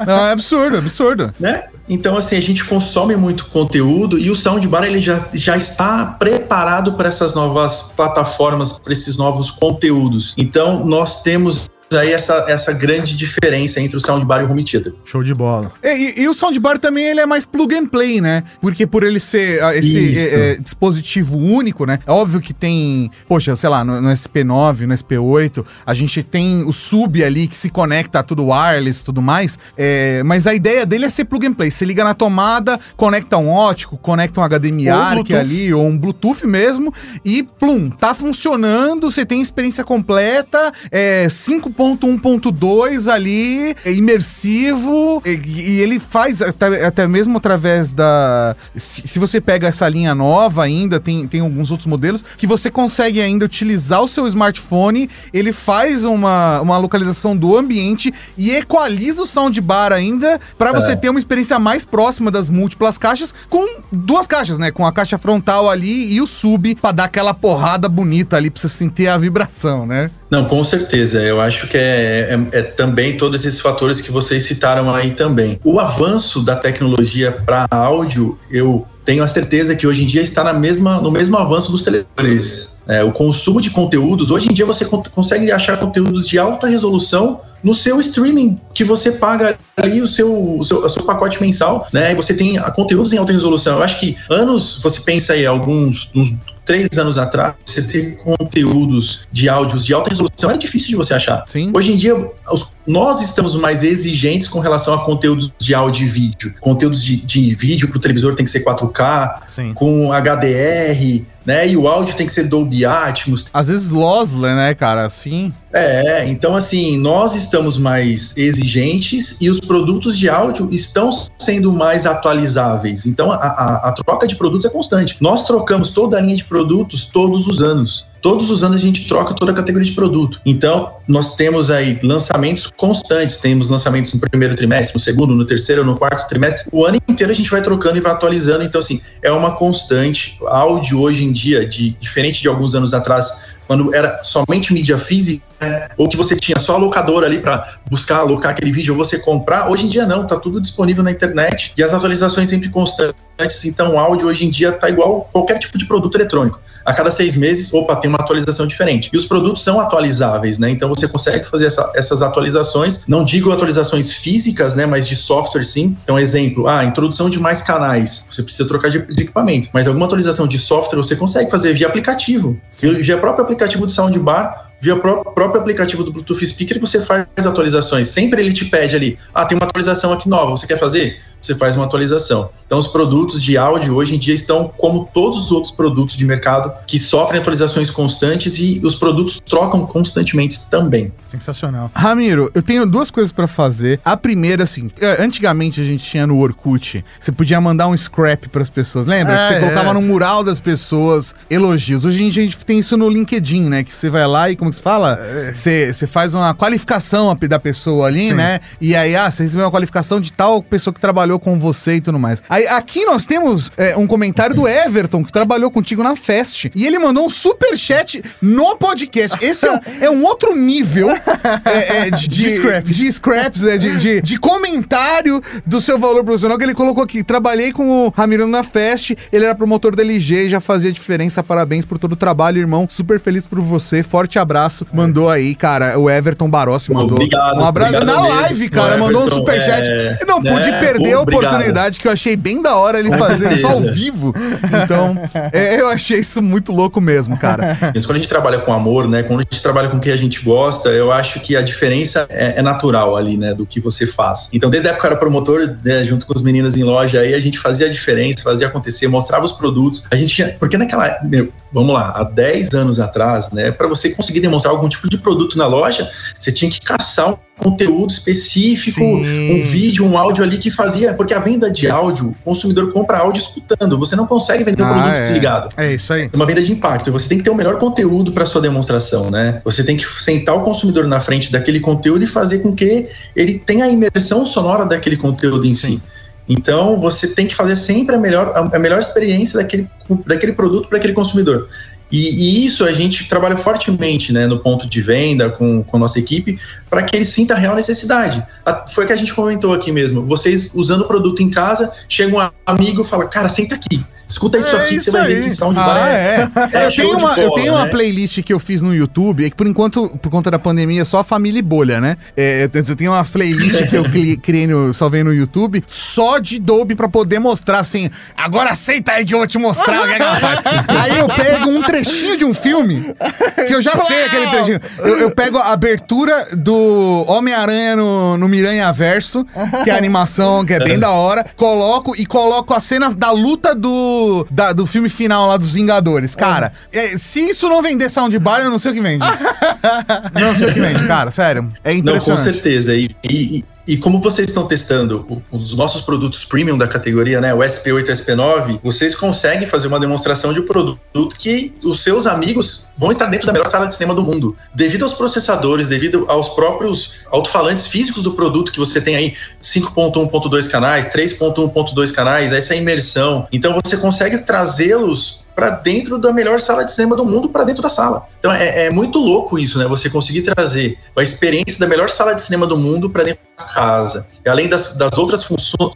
[0.04, 1.32] Não, é absurdo, absurdo.
[1.38, 1.62] Né?
[1.88, 6.94] Então, assim, a gente consome muito conteúdo e o Soundbar ele já, já está preparado
[6.94, 10.34] para essas novas plataformas, para esses novos conteúdos.
[10.36, 14.92] Então, nós temos aí essa, essa grande diferença entre o soundbar e o home theater.
[15.04, 15.72] Show de bola.
[15.82, 18.42] E, e, e, o soundbar também ele é mais plug and play, né?
[18.60, 21.98] Porque por ele ser uh, esse é, é, dispositivo único, né?
[22.06, 26.62] É óbvio que tem, poxa, sei lá, no, no, SP9, no SP8, a gente tem
[26.62, 30.54] o sub ali que se conecta a tudo wireless e tudo mais, é, mas a
[30.54, 31.70] ideia dele é ser plug and play.
[31.70, 36.46] Você liga na tomada, conecta um ótico, conecta um HDMI ARC ali, ou um Bluetooth
[36.46, 36.92] mesmo,
[37.24, 45.30] e plum, tá funcionando, você tem experiência completa, é 5 1.1.2 ali, é imersivo, e,
[45.30, 48.56] e, ele faz até, até mesmo através da.
[48.76, 52.70] Se, se, você pega essa linha nova ainda, tem, tem alguns outros modelos, que você
[52.70, 59.22] consegue ainda utilizar o seu smartphone, ele faz uma, uma localização do ambiente e equaliza
[59.22, 60.96] o soundbar ainda para você é.
[60.96, 64.70] ter uma experiência mais próxima das múltiplas caixas, com duas caixas, né?
[64.70, 68.60] Com a caixa frontal ali e o sub, para dar aquela porrada bonita ali, pra
[68.60, 70.10] você sentir a vibração, né?
[70.32, 71.20] Não, com certeza.
[71.20, 75.60] Eu acho que é, é, é, também todos esses fatores que vocês citaram aí também.
[75.62, 80.42] O avanço da tecnologia para áudio, eu tenho a certeza que hoje em dia está
[80.42, 82.80] na mesma, no mesmo avanço dos televisores.
[82.88, 87.40] É, o consumo de conteúdos, hoje em dia você consegue achar conteúdos de alta resolução
[87.62, 91.86] no seu streaming, que você paga ali o seu, o seu, o seu pacote mensal,
[91.92, 92.10] né?
[92.10, 93.76] E você tem conteúdos em alta resolução.
[93.76, 99.26] Eu acho que anos, você pensa aí, alguns, uns três anos atrás, você ter conteúdos
[99.32, 101.44] de áudios de alta resolução era difícil de você achar.
[101.46, 101.70] Sim.
[101.74, 102.14] Hoje em dia,
[102.50, 106.54] os nós estamos mais exigentes com relação a conteúdos de áudio e vídeo.
[106.60, 109.74] Conteúdos de, de vídeo para o televisor tem que ser 4K, Sim.
[109.74, 111.68] com HDR, né?
[111.68, 113.46] E o áudio tem que ser Dolby Atmos.
[113.52, 115.04] Às vezes lossless, né, cara?
[115.04, 115.52] Assim.
[115.72, 122.06] É, então assim, nós estamos mais exigentes e os produtos de áudio estão sendo mais
[122.06, 123.06] atualizáveis.
[123.06, 125.16] Então a, a, a troca de produtos é constante.
[125.20, 128.06] Nós trocamos toda a linha de produtos todos os anos.
[128.22, 130.40] Todos os anos a gente troca toda a categoria de produto.
[130.46, 133.38] Então, nós temos aí lançamentos constantes.
[133.38, 136.68] Temos lançamentos no primeiro trimestre, no segundo, no terceiro, no quarto trimestre.
[136.70, 138.62] O ano inteiro a gente vai trocando e vai atualizando.
[138.62, 140.36] Então, assim, é uma constante.
[140.46, 145.44] Áudio hoje em dia, de, diferente de alguns anos atrás, quando era somente mídia física,
[145.96, 149.18] ou que você tinha só a locadora ali para buscar alocar aquele vídeo ou você
[149.18, 153.64] comprar, hoje em dia não, tá tudo disponível na internet e as atualizações sempre constantes.
[153.64, 157.10] Então, o áudio hoje em dia tá igual qualquer tipo de produto eletrônico a cada
[157.10, 159.10] seis meses, opa, tem uma atualização diferente.
[159.12, 160.70] E os produtos são atualizáveis, né?
[160.70, 164.86] Então você consegue fazer essa, essas atualizações, não digo atualizações físicas, né?
[164.86, 165.96] Mas de software sim.
[166.02, 168.24] Então, exemplo, ah, introdução de mais canais.
[168.28, 169.68] Você precisa trocar de, de equipamento.
[169.72, 172.58] Mas alguma atualização de software você consegue fazer via aplicativo.
[172.80, 178.08] Via próprio aplicativo do Soundbar, via pró próprio aplicativo do Bluetooth Speaker você faz atualizações.
[178.08, 181.20] Sempre ele te pede ali, ah, tem uma atualização aqui nova, você quer fazer?
[181.42, 182.50] Você faz uma atualização.
[182.64, 186.24] Então, os produtos de áudio hoje em dia estão como todos os outros produtos de
[186.24, 191.12] mercado que sofrem atualizações constantes e os produtos trocam constantemente também.
[191.30, 191.90] Sensacional.
[191.94, 193.98] Ramiro, eu tenho duas coisas para fazer.
[194.04, 198.48] A primeira, assim, é, antigamente a gente tinha no Orkut, você podia mandar um scrap
[198.48, 199.32] para as pessoas, lembra?
[199.32, 199.60] É, você é.
[199.60, 202.04] colocava no mural das pessoas elogios.
[202.04, 203.82] Hoje em dia a gente tem isso no LinkedIn, né?
[203.82, 205.18] Que você vai lá e como que se fala?
[205.20, 205.52] É.
[205.52, 208.34] Você, você faz uma qualificação da pessoa ali, Sim.
[208.34, 208.60] né?
[208.80, 212.00] E aí, ah, você recebeu uma qualificação de tal pessoa que trabalhou com você e
[212.00, 212.42] tudo mais.
[212.48, 216.66] Aí, aqui nós temos é, um comentário do Everton, que trabalhou contigo na Fest.
[216.74, 219.36] E ele mandou um super chat no podcast.
[219.44, 221.08] Esse é, é um outro nível
[221.64, 222.84] é, é, de, de, scrap.
[222.84, 227.22] de, scraps, é, de, de, de, comentário do seu valor profissional, que ele colocou aqui.
[227.22, 231.42] Trabalhei com o Ramiro na Fest, ele era promotor da LG, já fazia diferença.
[231.42, 232.86] Parabéns por todo o trabalho, irmão.
[232.90, 234.02] Super feliz por você.
[234.02, 234.86] Forte abraço.
[234.92, 237.16] Mandou aí, cara, o Everton Barossi mandou.
[237.16, 237.60] Obrigado.
[237.60, 238.96] Um abraço obrigado na live, cara.
[238.96, 239.88] mandou um super chat.
[239.88, 240.80] É, não pude né?
[240.80, 243.54] perder a oportunidade que eu achei bem da hora ele Com fazer certeza.
[243.54, 244.34] isso ao vivo.
[244.84, 245.16] Então,
[245.52, 247.76] é, eu achei isso muito louco mesmo, cara.
[247.94, 249.22] Mas quando a gente trabalha com amor, né?
[249.22, 252.26] Quando a gente trabalha com o que a gente gosta, eu acho que a diferença
[252.28, 253.54] é, é natural ali, né?
[253.54, 254.48] Do que você faz.
[254.52, 257.34] Então, desde a época eu era promotor, né, junto com os meninos em loja, aí
[257.34, 260.04] a gente fazia a diferença, fazia acontecer, mostrava os produtos.
[260.10, 260.56] A gente tinha.
[260.58, 261.18] Porque naquela.
[261.24, 263.70] Meu, vamos lá, há 10 anos atrás, né?
[263.70, 266.08] Para você conseguir demonstrar algum tipo de produto na loja,
[266.38, 269.52] você tinha que caçar um conteúdo específico, Sim.
[269.52, 273.18] um vídeo, um áudio ali que fazia, porque a venda de áudio, o consumidor compra
[273.18, 275.20] áudio escutando, você não consegue vender ah, um produto é.
[275.20, 275.68] desligado.
[275.76, 276.30] É isso aí.
[276.32, 279.30] É uma venda de impacto, você tem que ter o melhor conteúdo para sua demonstração,
[279.30, 279.60] né?
[279.64, 283.58] Você tem que sentar o consumidor na frente daquele conteúdo e fazer com que ele
[283.58, 285.98] tenha a imersão sonora daquele conteúdo em Sim.
[285.98, 286.02] si.
[286.48, 289.88] Então, você tem que fazer sempre a melhor, a melhor experiência daquele,
[290.26, 291.68] daquele produto para aquele consumidor.
[292.12, 296.00] E, e, isso a gente trabalha fortemente né, no ponto de venda com, com a
[296.00, 296.58] nossa equipe
[296.90, 298.46] para que ele sinta a real necessidade.
[298.66, 300.26] A, foi o que a gente comentou aqui mesmo.
[300.26, 304.04] Vocês usando o produto em casa, chega um amigo e fala: Cara, senta aqui.
[304.32, 306.48] Escuta isso é aqui isso você vai ver que sound ah, é.
[306.72, 306.86] é.
[306.86, 307.90] eu, tenho uma, bola, eu tenho uma né?
[307.90, 311.04] playlist que eu fiz no YouTube, é que por enquanto, por conta da pandemia, é
[311.04, 312.16] só família e bolha, né?
[312.34, 314.04] É, eu tenho uma playlist que eu
[314.40, 318.08] criei no, só vem no YouTube, só de Dolby pra poder mostrar assim.
[318.34, 320.22] Agora aceita aí que eu vou te mostrar o que é que
[320.98, 323.14] Aí eu pego um trechinho de um filme,
[323.66, 324.80] que eu já sei aquele trechinho.
[324.98, 329.46] Eu, eu pego a abertura do Homem-Aranha no, no Miranha Verso,
[329.84, 333.30] que é a animação, que é bem da hora, coloco e coloco a cena da
[333.30, 336.34] luta do da, do filme final lá dos Vingadores.
[336.34, 337.16] Cara, é.
[337.18, 339.24] se isso não vender soundbar, eu não sei o que vende.
[340.34, 341.68] não sei o que vende, cara, sério.
[341.84, 342.28] É impressionante.
[342.28, 342.94] Não, com certeza.
[342.94, 347.58] E, e, e como vocês estão testando os nossos produtos premium da categoria, né, o
[347.58, 352.26] SP8 e o SP9, vocês conseguem fazer uma demonstração de um produto que os seus
[352.26, 354.56] amigos vão estar dentro da melhor sala de cinema do mundo.
[354.74, 360.70] Devido aos processadores, devido aos próprios alto-falantes físicos do produto que você tem aí, 5.1.2
[360.70, 363.48] canais, 3.1.2 canais, essa imersão.
[363.52, 367.82] Então você consegue trazê-los para dentro da melhor sala de cinema do mundo para dentro
[367.82, 368.26] da sala.
[368.38, 369.86] Então é, é, muito louco isso, né?
[369.86, 374.26] Você conseguir trazer a experiência da melhor sala de cinema do mundo para dentro casa.
[374.44, 375.46] E além das, das outras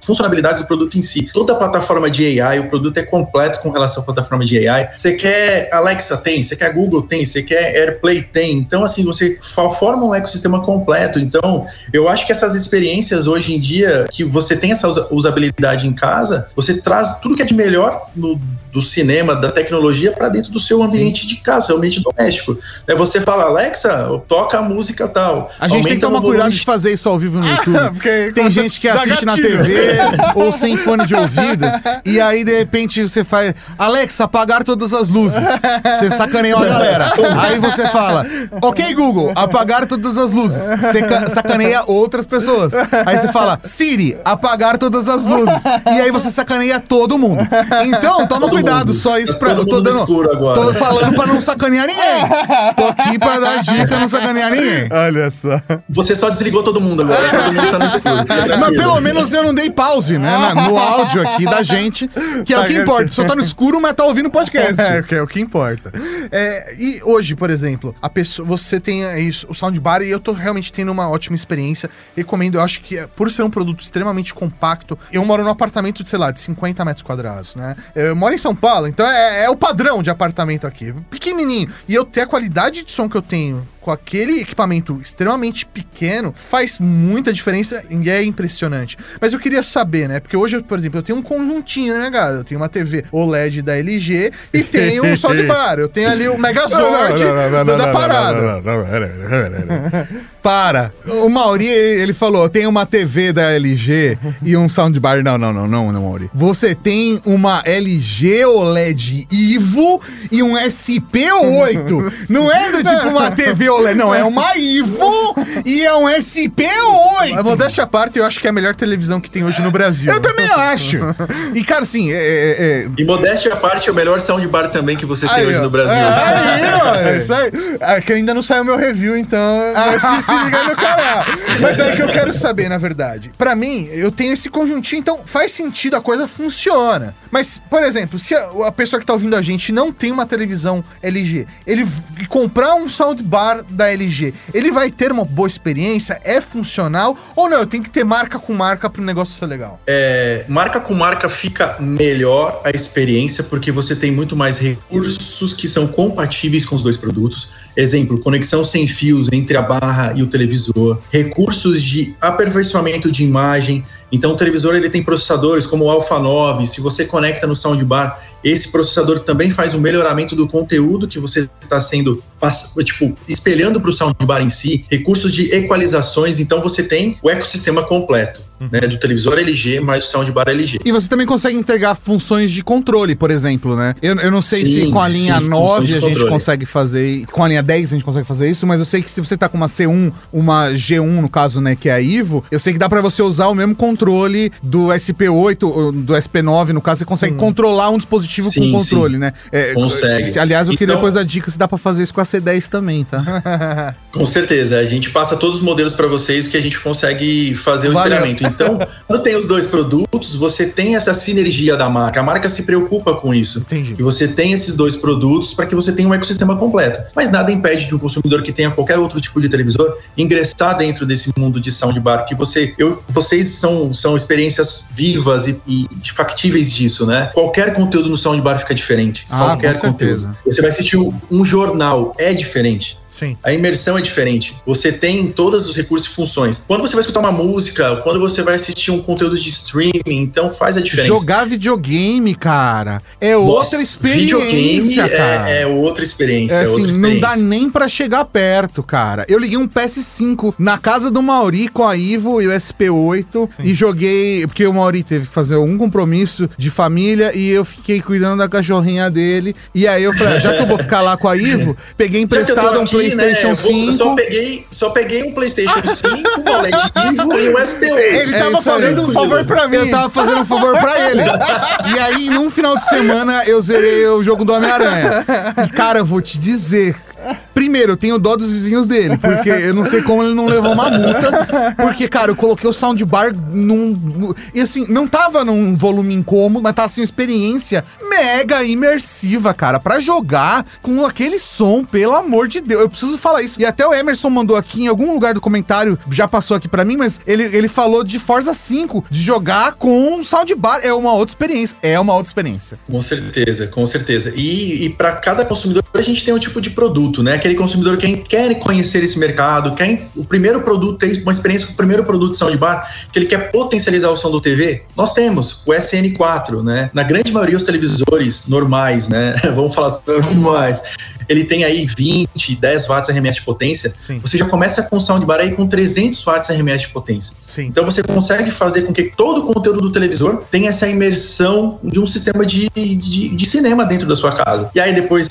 [0.02, 1.30] funcionalidades do produto em si.
[1.32, 4.90] Toda a plataforma de AI, o produto é completo com relação à plataforma de AI.
[4.96, 8.58] Você quer Alexa tem, você quer Google tem, você quer AirPlay tem.
[8.58, 11.18] Então assim, você forma um ecossistema completo.
[11.18, 15.92] Então, eu acho que essas experiências hoje em dia que você tem essa usabilidade em
[15.92, 18.40] casa, você traz tudo que é de melhor no,
[18.76, 21.28] do cinema, da tecnologia para dentro do seu ambiente Sim.
[21.28, 22.58] de casa, seu ambiente doméstico.
[22.86, 25.50] né, você fala, Alexa, toca a música tal.
[25.58, 27.90] A gente tem que tomar cuidado de fazer isso ao vivo no YouTube.
[27.94, 29.58] porque tem gente que assiste na gatilho.
[29.64, 29.98] TV
[30.34, 31.64] ou sem fone de ouvido,
[32.04, 35.40] e aí de repente você faz, Alexa, apagar todas as luzes.
[35.96, 37.12] Você sacaneia uma galera.
[37.40, 38.24] Aí você fala,
[38.62, 40.62] ok, Google, apagar todas as luzes.
[40.80, 42.72] Você ca- sacaneia outras pessoas.
[43.04, 45.62] Aí você fala, Siri, apagar todas as luzes.
[45.86, 47.46] E aí você sacaneia todo mundo.
[47.84, 48.94] Então, toma Todo cuidado, mundo.
[48.94, 49.54] só isso pra.
[49.54, 49.98] todo tô dando.
[50.00, 50.60] escuro agora.
[50.60, 52.74] Tô falando pra não sacanear ninguém.
[52.76, 54.88] Tô aqui pra dar dica, não sacanear ninguém.
[54.90, 55.60] Olha só.
[55.88, 58.58] Você só desligou todo mundo agora, todo mundo tá no escuro.
[58.60, 60.30] Mas pelo menos eu não dei pause, né?
[60.30, 62.08] na- No áudio aqui da gente,
[62.44, 63.04] que é o Tá que importa.
[63.04, 64.80] A pessoa tá no escuro, mas tá ouvindo o podcast.
[64.80, 65.92] É, que é o que importa.
[66.32, 70.32] É, e hoje, por exemplo, a pessoa, você tem aí o soundbar e eu tô
[70.32, 71.88] realmente tendo uma ótima experiência.
[72.16, 76.02] Recomendo, eu acho que é, por ser um produto extremamente compacto, eu moro num apartamento
[76.02, 77.76] de, sei lá, de 50 metros quadrados, né?
[77.94, 80.94] Eu moro em São Paulo, então é, é o padrão de apartamento aqui.
[81.10, 81.70] Pequenininho.
[81.88, 86.34] E eu ter a qualidade de som que eu tenho com aquele equipamento extremamente pequeno
[86.36, 88.96] faz muita diferença e é impressionante.
[89.20, 90.20] Mas eu queria saber, né?
[90.20, 92.38] Porque hoje, por exemplo, eu tenho um conjuntinho na minha casa.
[92.38, 95.78] Eu tenho uma TV OLED da LG e tenho um soundbar.
[95.78, 97.22] Eu tenho ali o Megazord
[97.76, 98.62] da parada.
[100.50, 100.92] Para.
[101.24, 105.20] O Mauri, ele falou, tem uma TV da LG e um soundbar.
[105.20, 106.30] Não, não, não, não, não, Mauri.
[106.32, 112.12] Você tem uma LG OLED Ivo e um SP8.
[112.30, 114.14] Não é do tipo uma TV OLED, não.
[114.14, 117.42] É uma Ivo e é um A SP8.
[117.42, 120.12] modéstia à parte, eu acho que é a melhor televisão que tem hoje no Brasil.
[120.12, 120.98] Eu também acho.
[121.54, 124.96] E, cara, assim, é- é- é, E modéstia à parte, é o melhor soundbar também
[124.96, 125.62] que você tem Aí, hoje ó.
[125.62, 125.96] no Brasil.
[125.96, 127.50] Aí, ó, é isso aí.
[127.80, 131.24] É que ainda não saiu meu review, então mas se, se liga no canal.
[131.60, 133.32] Mas é que eu quero saber, na verdade.
[133.36, 137.14] Pra mim, eu tenho esse conjuntinho, então faz sentido, a coisa funciona.
[137.30, 140.26] Mas, por exemplo, se a, a pessoa que tá ouvindo a gente não tem uma
[140.26, 141.86] televisão LG, ele
[142.28, 146.20] comprar um soundbar da LG, ele vai ter uma boa experiência?
[146.24, 147.16] É funcional?
[147.34, 147.58] Ou não?
[147.58, 149.80] Eu tenho que ter marca com marca pro negócio ser legal?
[149.86, 155.68] É, marca com marca fica melhor a experiência porque você tem muito mais recursos que
[155.68, 157.66] são compatíveis com os dois produtos.
[157.76, 163.84] Exemplo, conexão sem fios entre a barra e o televisor, recursos de aperfeiçoamento de imagem.
[164.16, 166.66] Então, o televisor ele tem processadores como o Alpha 9.
[166.66, 171.48] Se você conecta no soundbar, esse processador também faz um melhoramento do conteúdo que você
[171.60, 172.22] está sendo,
[172.82, 174.86] tipo, espelhando para o soundbar em si.
[174.90, 176.40] Recursos de equalizações.
[176.40, 180.78] Então, você tem o ecossistema completo né, do televisor LG mais o soundbar LG.
[180.84, 183.94] E você também consegue entregar funções de controle, por exemplo, né?
[184.00, 186.08] Eu, eu não sei se Sim, com a linha sim, 9 funções de a gente
[186.08, 186.30] controle.
[186.30, 189.10] consegue fazer, com a linha 10 a gente consegue fazer isso, mas eu sei que
[189.10, 192.44] se você tá com uma C1, uma G1 no caso, né, que é a Ivo,
[192.50, 194.05] eu sei que dá pra você usar o mesmo controle
[194.62, 199.18] do SP8, ou do SP9, no caso, você consegue controlar um dispositivo Sim, com controle,
[199.18, 199.32] né?
[199.52, 200.30] É, Consegue.
[200.32, 202.24] se- aliás, eu queria Então- depois dar dica se dá pra fazer isso com a
[202.24, 203.94] C10 também, tá?
[204.12, 207.88] Com certeza, a gente passa todos os modelos para vocês que a gente consegue fazer
[207.90, 208.12] o Valeu.
[208.14, 208.44] espelhamento.
[208.46, 212.20] Então, quando tem os dois produtos, você tem essa sinergia da marca.
[212.20, 213.58] A marca se preocupa com isso.
[213.60, 213.94] Entendi.
[213.94, 217.00] Que você tem esses dois produtos para que você tenha um ecossistema completo.
[217.14, 221.04] Mas nada impede de um consumidor que tenha qualquer outro tipo de televisor ingressar dentro
[221.04, 226.72] desse mundo de soundbar que você, eu, vocês são, são experiências vivas e, e factíveis
[226.72, 227.30] disso, né?
[227.32, 229.26] Qualquer conteúdo no soundbar fica diferente.
[229.30, 230.36] Ah, qualquer conteúdo.
[230.44, 230.98] Você vai assistir
[231.30, 232.98] um jornal, é diferente.
[233.18, 233.36] Sim.
[233.42, 234.54] A imersão é diferente.
[234.66, 236.64] Você tem todos os recursos e funções.
[236.66, 240.52] Quando você vai escutar uma música, quando você vai assistir um conteúdo de streaming, então
[240.52, 241.08] faz a diferença.
[241.08, 245.50] Jogar videogame, cara, é Nossa, outra experiência, videogame cara.
[245.50, 246.54] É, é outra experiência.
[246.56, 247.20] É É, outra assim, não experiência.
[247.20, 249.24] dá nem pra chegar perto, cara.
[249.28, 253.74] Eu liguei um PS5 na casa do Mauri com a Ivo e o SP8 e
[253.74, 258.38] joguei, porque o Mauri teve que fazer algum compromisso de família e eu fiquei cuidando
[258.38, 259.54] da cachorrinha dele.
[259.74, 262.20] E aí eu falei, ah, já que eu vou ficar lá com a Ivo, peguei
[262.20, 263.92] emprestado um né, PlayStation eu vou- 5.
[263.92, 266.76] Só peguei, só peguei um PlayStation 5, um OLED
[267.10, 267.98] Vivo e um SP8.
[267.98, 268.80] Ele É tava isso aí.
[268.80, 269.76] fazendo um favor pra mim.
[269.76, 271.22] Eu tava fazendo um favor pra ele.
[271.94, 275.24] E aí, num final de semana, eu zerei o jogo do Homem-Aranha.
[275.66, 276.96] E, cara, eu vou te dizer.
[277.66, 280.72] Primeiro, eu tenho dó dos vizinhos dele, porque eu não sei como ele não levou
[280.72, 281.74] uma multa.
[281.76, 284.32] Porque, cara, eu coloquei o soundbar num.
[284.54, 289.80] E assim, não tava num volume incômodo, mas tava assim, uma experiência mega imersiva, cara,
[289.80, 292.82] pra jogar com aquele som, pelo amor de Deus.
[292.82, 293.60] Eu preciso falar isso.
[293.60, 296.84] E até o Emerson mandou aqui em algum lugar do comentário, já passou aqui pra
[296.84, 300.78] mim, mas ele, ele falou de Forza 5, de jogar com um soundbar.
[300.84, 301.76] É uma outra experiência.
[301.82, 302.78] É uma outra experiência.
[302.88, 304.32] Com certeza, com certeza.
[304.36, 307.34] E, e para cada consumidor a gente tem um tipo de produto, né?
[307.34, 311.72] Aquele consumidor quer, quer conhecer esse mercado, quer o primeiro produto, ter uma experiência com
[311.72, 315.62] o primeiro produto de soundbar, que ele quer potencializar o som do TV, nós temos
[315.66, 316.90] o SN4, né?
[316.92, 319.34] Na grande maioria, os televisores normais, né?
[319.54, 320.82] Vamos falar normais
[321.28, 324.18] ele tem aí 20, 10 watts RMS de potência, Sim.
[324.18, 327.34] você já começa com o soundbar aí com 300 watts RMS de potência.
[327.46, 327.66] Sim.
[327.66, 331.98] Então você consegue fazer com que todo o conteúdo do televisor tenha essa imersão de
[332.00, 334.70] um sistema de, de, de cinema dentro da sua casa.
[334.74, 335.28] E aí depois,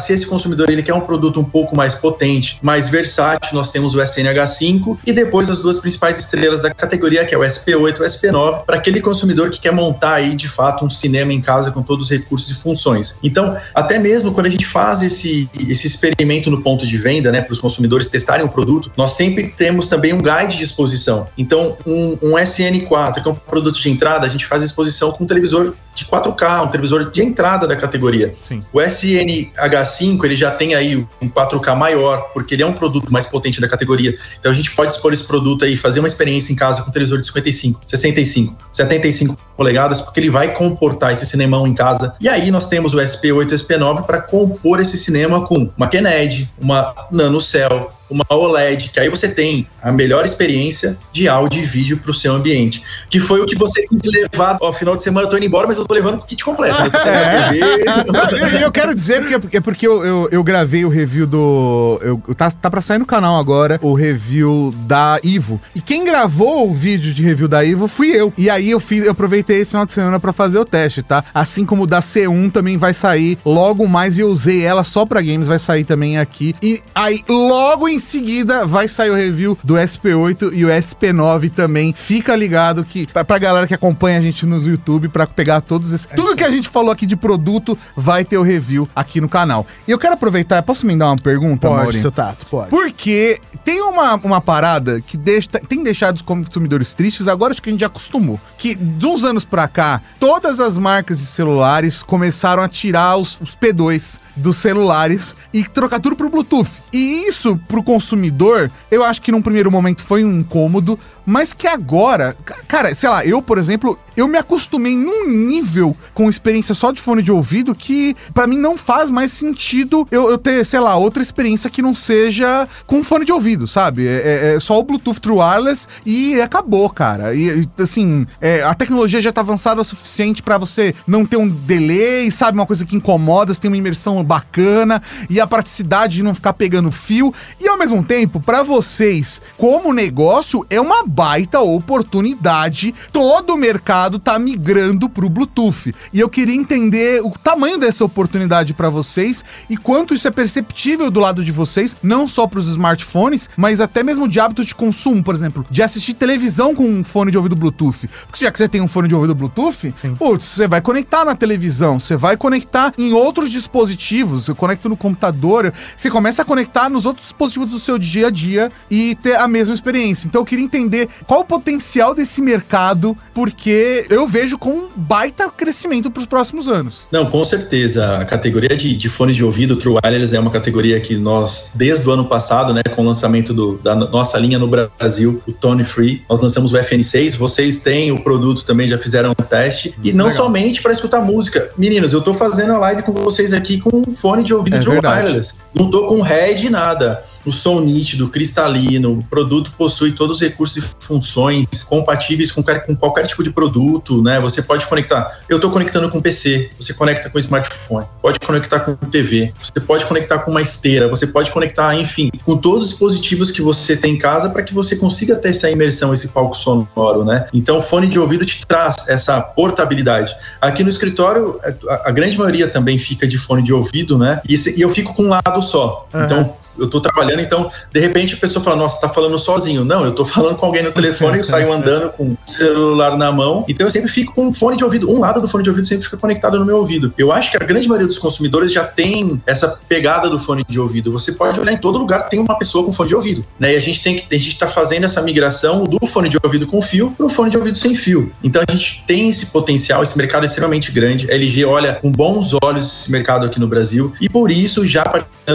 [0.00, 3.94] se esse consumidor ele quer um produto um pouco mais potente, mais versátil, nós temos
[3.94, 8.02] o SNH5 e depois as duas principais estrelas da categoria, que é o SP8 e
[8.02, 11.70] o SP9, para aquele consumidor que quer montar aí de fato um cinema em casa
[11.70, 13.18] com todos os recursos e funções.
[13.22, 17.40] Então, até mesmo quando a gente faz esse esse, experimento no ponto de venda, né,
[17.40, 21.26] para os consumidores testarem o produto, nós sempre temos também um guide de exposição.
[21.36, 25.24] Então, um, um SN4, que é um produto de entrada, a gente faz exposição com
[25.24, 28.32] um televisor de 4K, um televisor de entrada da categoria.
[28.38, 28.62] Sim.
[28.72, 33.26] O SNH5, ele já tem aí um 4K maior, porque ele é um produto mais
[33.26, 34.14] potente da categoria.
[34.38, 36.92] Então a gente pode expor esse produto aí, fazer uma experiência em casa com um
[36.92, 42.14] televisor de 55, 65, 75 polegadas, porque ele vai comportar esse cinemão em casa.
[42.20, 45.88] E aí nós temos o SP8 e o SP9 para compor esse cinema com uma
[45.88, 51.66] Kennedy, uma NanoCell, uma OLED, que aí você tem a melhor experiência de áudio e
[51.66, 52.82] vídeo para o seu ambiente.
[53.10, 55.26] Que foi o que você quis levar ao final de semana.
[55.26, 56.80] Eu tô indo embora, mas eu tô levando o kit completo.
[56.82, 56.90] Né?
[58.60, 58.64] é.
[58.64, 62.00] eu, quero dizer porque, é porque eu, eu, eu, gravei o review do.
[62.02, 65.60] Eu, tá, tá para sair no canal agora o review da Ivo.
[65.74, 68.32] E quem gravou o vídeo de review da Ivo fui eu.
[68.36, 71.24] E aí eu fiz, eu aproveitei esse final de semana para fazer o teste, tá?
[71.34, 75.04] Assim como o da C1 também vai sair logo mais e eu usei ela só
[75.04, 76.54] para games, vai sair também aqui.
[76.62, 81.50] E aí logo em em seguida vai sair o review do SP8 e o SP9
[81.50, 81.92] também.
[81.92, 85.92] Fica ligado que pra, pra galera que acompanha a gente no YouTube para pegar todos
[85.92, 89.28] esses, tudo que a gente falou aqui de produto vai ter o review aqui no
[89.28, 89.66] canal.
[89.86, 92.70] E eu quero aproveitar, posso me dar uma pergunta, Pode, seu Tato, pode.
[92.70, 97.68] Porque tem uma, uma parada que deixa, tem deixado os consumidores tristes, agora acho que
[97.68, 98.40] a gente já acostumou.
[98.56, 103.40] Que de uns anos pra cá, todas as marcas de celulares começaram a tirar os,
[103.40, 106.70] os P2 dos celulares e trocar tudo pro Bluetooth.
[106.92, 111.66] E isso pro consumidor, eu acho que num primeiro momento foi um incômodo, mas que
[111.66, 112.36] agora,
[112.68, 117.00] cara, sei lá, eu, por exemplo, eu me acostumei num nível com experiência só de
[117.00, 120.96] fone de ouvido que para mim não faz mais sentido eu, eu, ter, sei lá,
[120.96, 124.08] outra experiência que não seja com fone de ouvido, sabe?
[124.08, 127.32] É, é, é só o Bluetooth True Wireless e acabou, cara.
[127.32, 131.48] E assim, é, a tecnologia já tá avançada o suficiente para você não ter um
[131.48, 132.58] delay, sabe?
[132.58, 135.00] Uma coisa que incomoda, você tem uma imersão bacana
[135.30, 137.32] e a praticidade de não ficar pegando fio.
[137.60, 142.92] E ao mesmo tempo, para vocês, como negócio, é uma baita oportunidade.
[143.12, 145.92] Todo o mercado tá migrando pro Bluetooth.
[146.12, 151.10] E eu queria entender o tamanho dessa oportunidade para vocês e quanto isso é perceptível
[151.10, 154.72] do lado de vocês, não só para os smartphones, mas até mesmo de hábito de
[154.72, 158.08] consumo, por exemplo, de assistir televisão com um fone de ouvido Bluetooth.
[158.26, 161.34] Porque já que você tem um fone de ouvido Bluetooth, putz, você vai conectar na
[161.34, 166.88] televisão, você vai conectar em outros dispositivos, você conecta no computador, você começa a conectar
[166.88, 170.26] nos outros dispositivos do seu dia a dia e ter a mesma experiência.
[170.28, 175.48] Então eu queria entender qual o potencial desse mercado, porque eu vejo com um baita
[175.50, 177.06] crescimento para os próximos anos.
[177.10, 178.18] Não, com certeza.
[178.18, 182.06] A categoria de, de fones de ouvido True Wireless é uma categoria que nós, desde
[182.08, 185.84] o ano passado, né, com o lançamento do, da nossa linha no Brasil, o Tone
[185.84, 187.36] Free, nós lançamos o FN6.
[187.36, 189.94] Vocês têm o produto também, já fizeram um teste.
[190.02, 190.44] E não Legal.
[190.44, 191.70] somente para escutar música.
[191.76, 194.80] Meninos, eu estou fazendo a live com vocês aqui com um fone de ouvido é
[194.80, 194.98] True.
[194.98, 195.54] Wireless.
[195.74, 200.76] Não tô com head nada o som nítido, cristalino, o produto possui todos os recursos
[200.76, 204.40] e funções compatíveis com, com qualquer tipo de produto, né?
[204.40, 205.40] Você pode conectar.
[205.48, 210.04] Eu estou conectando com PC, você conecta com smartphone, pode conectar com TV, você pode
[210.06, 214.14] conectar com uma esteira, você pode conectar, enfim, com todos os dispositivos que você tem
[214.14, 217.46] em casa para que você consiga ter essa imersão, esse palco sonoro, né?
[217.52, 220.34] Então, o fone de ouvido te traz essa portabilidade.
[220.60, 224.40] Aqui no escritório, a, a grande maioria também fica de fone de ouvido, né?
[224.48, 226.08] E, e eu fico com um lado só.
[226.12, 226.24] Uhum.
[226.24, 229.84] Então, eu tô trabalhando, então, de repente a pessoa fala, nossa, tá falando sozinho.
[229.84, 233.30] Não, eu tô falando com alguém no telefone, eu saio andando com o celular na
[233.32, 233.64] mão.
[233.68, 235.10] Então eu sempre fico com um fone de ouvido.
[235.10, 237.12] Um lado do fone de ouvido sempre fica conectado no meu ouvido.
[237.18, 240.78] Eu acho que a grande maioria dos consumidores já tem essa pegada do fone de
[240.78, 241.12] ouvido.
[241.12, 243.44] Você pode olhar em todo lugar, tem uma pessoa com fone de ouvido.
[243.58, 243.74] Né?
[243.74, 244.34] E a gente tem que.
[244.34, 247.50] A gente tá fazendo essa migração do fone de ouvido com fio para o fone
[247.50, 248.32] de ouvido sem fio.
[248.42, 251.30] Então a gente tem esse potencial, esse mercado é extremamente grande.
[251.30, 254.12] A LG olha com bons olhos esse mercado aqui no Brasil.
[254.20, 255.04] E por isso, já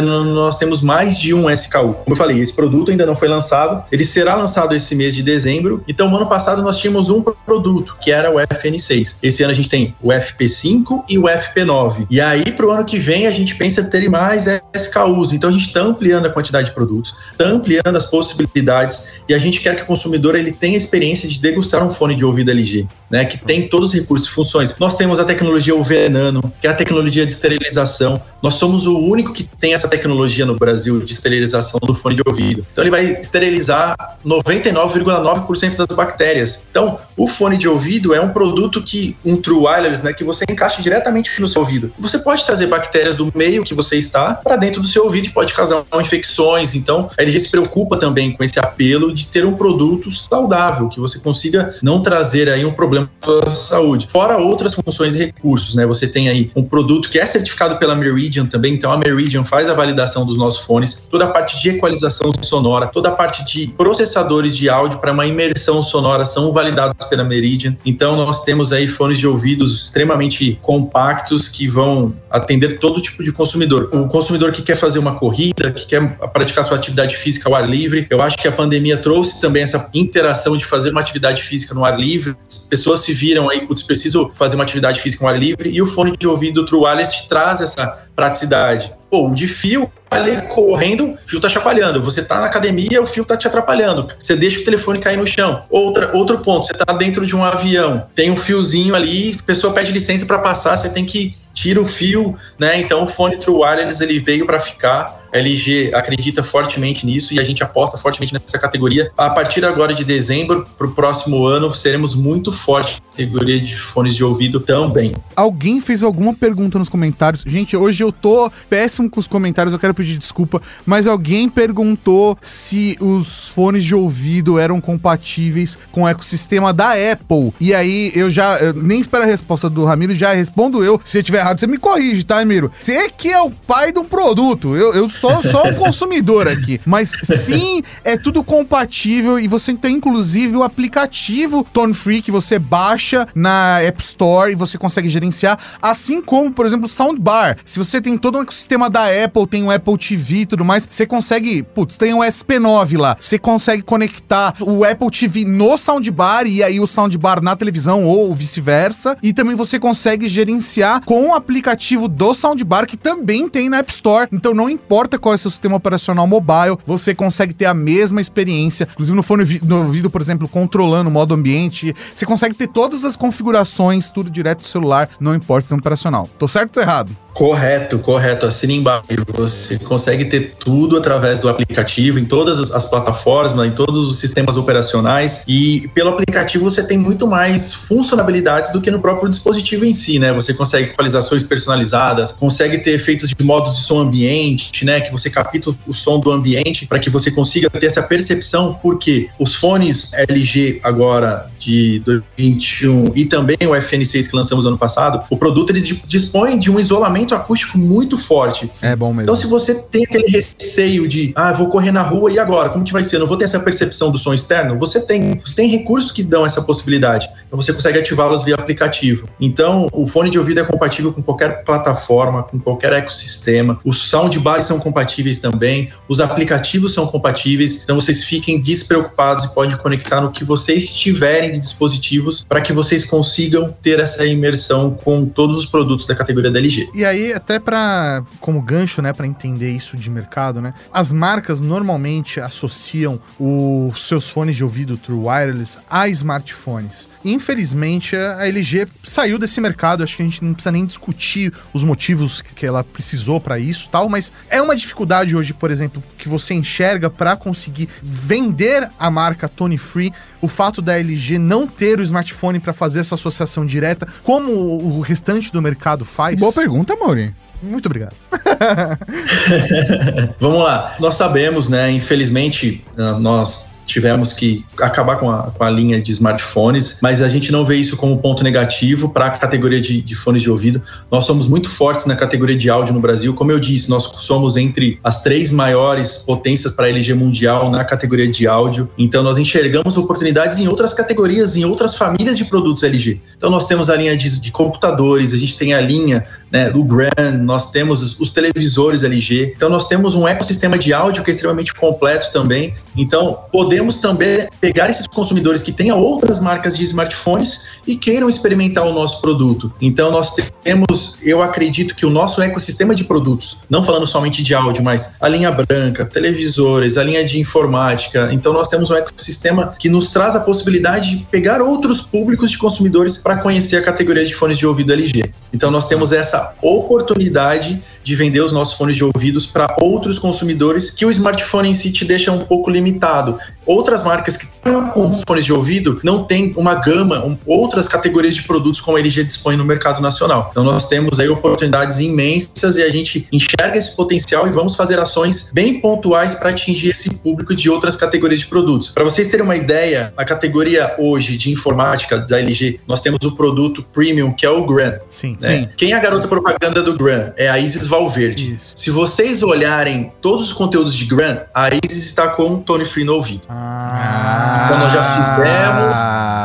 [0.01, 1.93] nós temos mais mais de um SKU.
[1.93, 5.21] Como eu falei, esse produto ainda não foi lançado, ele será lançado esse mês de
[5.21, 5.83] dezembro.
[5.87, 9.17] Então, no ano passado nós tínhamos um produto, que era o FN6.
[9.21, 12.07] Esse ano a gente tem o FP5 e o FP9.
[12.09, 15.33] E aí, para o ano que vem, a gente pensa ter mais SKUs.
[15.33, 19.37] Então, a gente está ampliando a quantidade de produtos, está ampliando as possibilidades e a
[19.37, 22.51] gente quer que o consumidor ele tenha a experiência de degustar um fone de ouvido
[22.51, 23.25] LG, né?
[23.25, 24.75] Que tem todos os recursos e funções.
[24.79, 28.19] Nós temos a tecnologia UV Nano, que é a tecnologia de esterilização.
[28.41, 32.23] Nós somos o único que tem essa tecnologia no Brasil de esterilização do fone de
[32.25, 32.65] ouvido.
[32.71, 33.95] Então, ele vai esterilizar
[34.25, 36.65] 99,9% das bactérias.
[36.71, 40.43] Então, o fone de ouvido é um produto que um True Wireless, né, que você
[40.49, 41.91] encaixa diretamente no seu ouvido.
[41.99, 45.29] Você pode trazer bactérias do meio que você está para dentro do seu ouvido e
[45.29, 46.73] pode causar infecções.
[46.73, 50.99] Então, a LG se preocupa também com esse apelo de ter um produto saudável, que
[50.99, 54.07] você consiga não trazer aí um problema para a saúde.
[54.07, 55.85] Fora outras funções e recursos, né?
[55.85, 59.69] Você tem aí um produto que é certificado pela Meridian também, então a Meridian faz
[59.69, 63.67] a validação dos nossos fones, toda a parte de equalização sonora, toda a parte de
[63.75, 67.75] processadores de áudio para uma imersão sonora são validados pela Meridian.
[67.85, 73.31] Então nós temos aí fones de ouvidos extremamente compactos que vão atender todo tipo de
[73.31, 73.89] consumidor.
[73.93, 77.69] O consumidor que quer fazer uma corrida, que quer praticar sua atividade física ao ar
[77.69, 78.07] livre.
[78.09, 81.85] Eu acho que a pandemia trouxe também essa interação de fazer uma atividade física no
[81.85, 82.35] ar livre.
[82.47, 85.81] As pessoas se viram aí, putz, preciso fazer uma atividade física no ar livre e
[85.81, 88.93] o fone de ouvido True Wireless traz essa praticidade.
[89.09, 92.03] Pô, o de fio, ali correndo, o fio tá chacoalhando.
[92.03, 94.07] Você tá na academia, o fio tá te atrapalhando.
[94.19, 95.63] Você deixa o telefone cair no chão.
[95.69, 99.73] Outra, outro ponto, você tá dentro de um avião, tem um fiozinho ali, a pessoa
[99.73, 102.79] pede licença para passar, você tem que tira o fio, né?
[102.81, 105.22] Então o fone True Wireless ele veio para ficar.
[105.33, 109.11] LG acredita fortemente nisso e a gente aposta fortemente nessa categoria.
[109.17, 113.75] A partir agora de dezembro, para o próximo ano, seremos muito forte na categoria de
[113.75, 115.13] fones de ouvido também.
[115.35, 117.43] Alguém fez alguma pergunta nos comentários?
[117.45, 122.37] Gente, hoje eu tô péssimo com os comentários, eu quero pedir desculpa, mas alguém perguntou
[122.41, 127.53] se os fones de ouvido eram compatíveis com o ecossistema da Apple.
[127.59, 130.99] E aí eu já eu nem espero a resposta do Ramiro, já respondo eu.
[131.03, 132.71] Se eu tiver errado, você me corrige, tá, Ramiro?
[132.79, 134.75] Você que é o pai do produto.
[134.75, 136.81] Eu, eu sou só um consumidor aqui.
[136.85, 142.59] Mas sim, é tudo compatível e você tem inclusive o aplicativo Tone Free que você
[142.59, 147.57] baixa na App Store e você consegue gerenciar, assim como, por exemplo, Soundbar.
[147.63, 150.85] Se você tem todo um ecossistema da Apple, tem o Apple TV e tudo mais,
[150.89, 156.45] você consegue, putz, tem o SP9 lá, você consegue conectar o Apple TV no Soundbar
[156.47, 161.33] e aí o Soundbar na televisão ou vice-versa, e também você consegue gerenciar com o
[161.33, 164.27] aplicativo do Soundbar que também tem na App Store.
[164.31, 168.21] Então não importa qual é o seu sistema operacional mobile, você consegue ter a mesma
[168.21, 168.87] experiência.
[168.91, 173.03] Inclusive no fone no ouvido, por exemplo, controlando o modo ambiente, você consegue ter todas
[173.03, 176.29] as configurações, tudo direto do celular, não importa o sistema operacional.
[176.37, 177.15] Tô certo ou errado?
[177.33, 178.45] Correto, correto.
[178.45, 179.03] Assine embaixo.
[179.33, 184.55] Você consegue ter tudo através do aplicativo, em todas as plataformas, em todos os sistemas
[184.55, 185.43] operacionais.
[185.47, 190.19] E pelo aplicativo você tem muito mais funcionalidades do que no próprio dispositivo em si,
[190.19, 190.31] né?
[190.33, 195.01] Você consegue equalizações personalizadas, consegue ter efeitos de modos de som ambiente, né?
[195.03, 195.53] Que você capta
[195.87, 200.79] o som do ambiente para que você consiga ter essa percepção, porque os fones LG
[200.83, 206.57] agora de 2021 e também o FN6 que lançamos ano passado, o produto eles dispõem
[206.57, 208.69] de um isolamento acústico muito forte.
[208.81, 209.23] É bom mesmo.
[209.23, 212.69] Então, se você tem aquele receio de, ah, vou correr na rua e agora?
[212.69, 213.19] Como que vai ser?
[213.19, 214.77] Não vou ter essa percepção do som externo?
[214.77, 215.39] Você tem.
[215.43, 217.29] Você tem recursos que dão essa possibilidade.
[217.47, 219.27] Então, você consegue ativá-los via aplicativo.
[219.39, 223.79] Então, o fone de ouvido é compatível com qualquer plataforma, com qualquer ecossistema.
[223.83, 224.92] Os soundbars são compatíveis
[225.41, 225.89] também.
[226.07, 227.81] Os aplicativos são compatíveis.
[227.83, 232.73] Então, vocês fiquem despreocupados e podem conectar no que vocês tiverem de dispositivos para que
[232.73, 236.89] vocês consigam ter essa imersão com todos os produtos da categoria da LG.
[236.93, 240.73] E aí, até para como gancho, né, para entender isso de mercado, né?
[240.91, 247.07] As marcas normalmente associam os seus fones de ouvido True Wireless a smartphones.
[247.23, 251.83] Infelizmente, a LG saiu desse mercado, acho que a gente não precisa nem discutir os
[251.83, 256.29] motivos que ela precisou para isso, tal, mas é uma dificuldade hoje, por exemplo, que
[256.29, 261.99] você enxerga para conseguir vender a marca Tony Free, o fato da LG não ter
[261.99, 266.39] o smartphone para fazer essa associação direta, como o restante do mercado faz.
[266.39, 267.33] Boa pergunta, Mauri.
[267.61, 268.15] Muito obrigado.
[270.39, 270.95] Vamos lá.
[270.99, 271.91] Nós sabemos, né?
[271.91, 272.83] Infelizmente,
[273.21, 277.65] nós tivemos que acabar com a, com a linha de smartphones, mas a gente não
[277.65, 280.81] vê isso como ponto negativo para a categoria de, de fones de ouvido.
[281.11, 283.33] Nós somos muito fortes na categoria de áudio no Brasil.
[283.33, 288.27] Como eu disse, nós somos entre as três maiores potências para LG mundial na categoria
[288.27, 288.89] de áudio.
[288.97, 293.19] Então, nós enxergamos oportunidades em outras categorias, em outras famílias de produtos LG.
[293.37, 296.83] Então, nós temos a linha de, de computadores, a gente tem a linha né, do
[296.83, 297.09] GRAN,
[297.41, 299.53] nós temos os, os, televisores LG.
[299.55, 302.73] Então, nós temos um ecossistema de áudio que é extremamente completo também.
[302.95, 303.39] Então,
[303.73, 308.93] podemos também pegar esses consumidores que tenham outras marcas de smartphones e queiram experimentar o
[308.93, 309.73] nosso produto.
[309.81, 314.53] Então, nós temos, eu acredito que o nosso ecossistema de produtos, não falando somente de
[314.53, 318.29] áudio, mas a linha branca, televisores, a linha de informática.
[318.31, 322.59] Então, nós temos um ecossistema que nos traz a possibilidade de pegar outros públicos de
[322.59, 325.33] consumidores para conhecer a categoria de fones de ouvido LG.
[325.51, 330.91] Então, nós temos essa oportunidade de vender os nossos fones de ouvidos para outros consumidores
[330.91, 333.37] que o smartphone em si te deixa um pouco limitado.
[333.65, 338.35] Outras marcas que estão com fones de ouvido não têm uma gama, um, outras categorias
[338.35, 340.49] de produtos como a LG dispõe no mercado nacional.
[340.51, 344.99] Então nós temos aí oportunidades imensas e a gente enxerga esse potencial e vamos fazer
[344.99, 348.89] ações bem pontuais para atingir esse público de outras categorias de produtos.
[348.89, 353.35] Para vocês terem uma ideia, a categoria hoje de informática da LG, nós temos o
[353.35, 354.97] produto premium que é o Gran.
[355.09, 355.49] Sim, né?
[355.49, 355.69] sim.
[355.77, 357.31] Quem é a garota propaganda do Gran?
[357.37, 358.55] É a Isis Valverde.
[358.55, 358.71] Isso.
[358.75, 363.03] Se vocês olharem todos os conteúdos de Gran, a Isis está com o Tony Free
[363.03, 363.43] no ouvido.
[363.47, 364.63] Ah.
[364.65, 365.97] Então nós já fizemos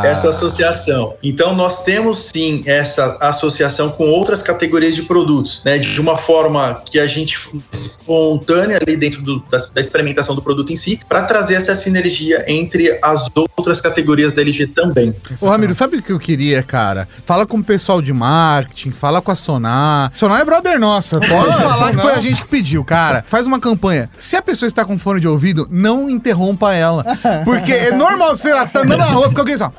[0.04, 1.16] essa associação.
[1.22, 5.78] Então nós temos sim essa associação com outras categorias de produtos, né?
[5.78, 7.36] De uma forma que a gente
[7.72, 12.44] espontânea ali dentro do, da, da, experimentação do produto em si, para trazer essa sinergia
[12.46, 15.14] entre as outras categorias da LG também.
[15.40, 17.08] Ô Ramiro, sabe o que eu queria, cara?
[17.24, 20.10] Fala com o pessoal de marketing, fala com a Sonar.
[20.14, 23.24] Sonar é brother nossa, pode falar que foi a gente que pediu, cara.
[23.28, 24.10] Faz uma campanha.
[24.16, 27.04] Se a pessoa está com fone de ouvido, não interrompa ela.
[27.44, 29.72] Porque é normal, sei lá, você tá andando na rua, fica alguém só.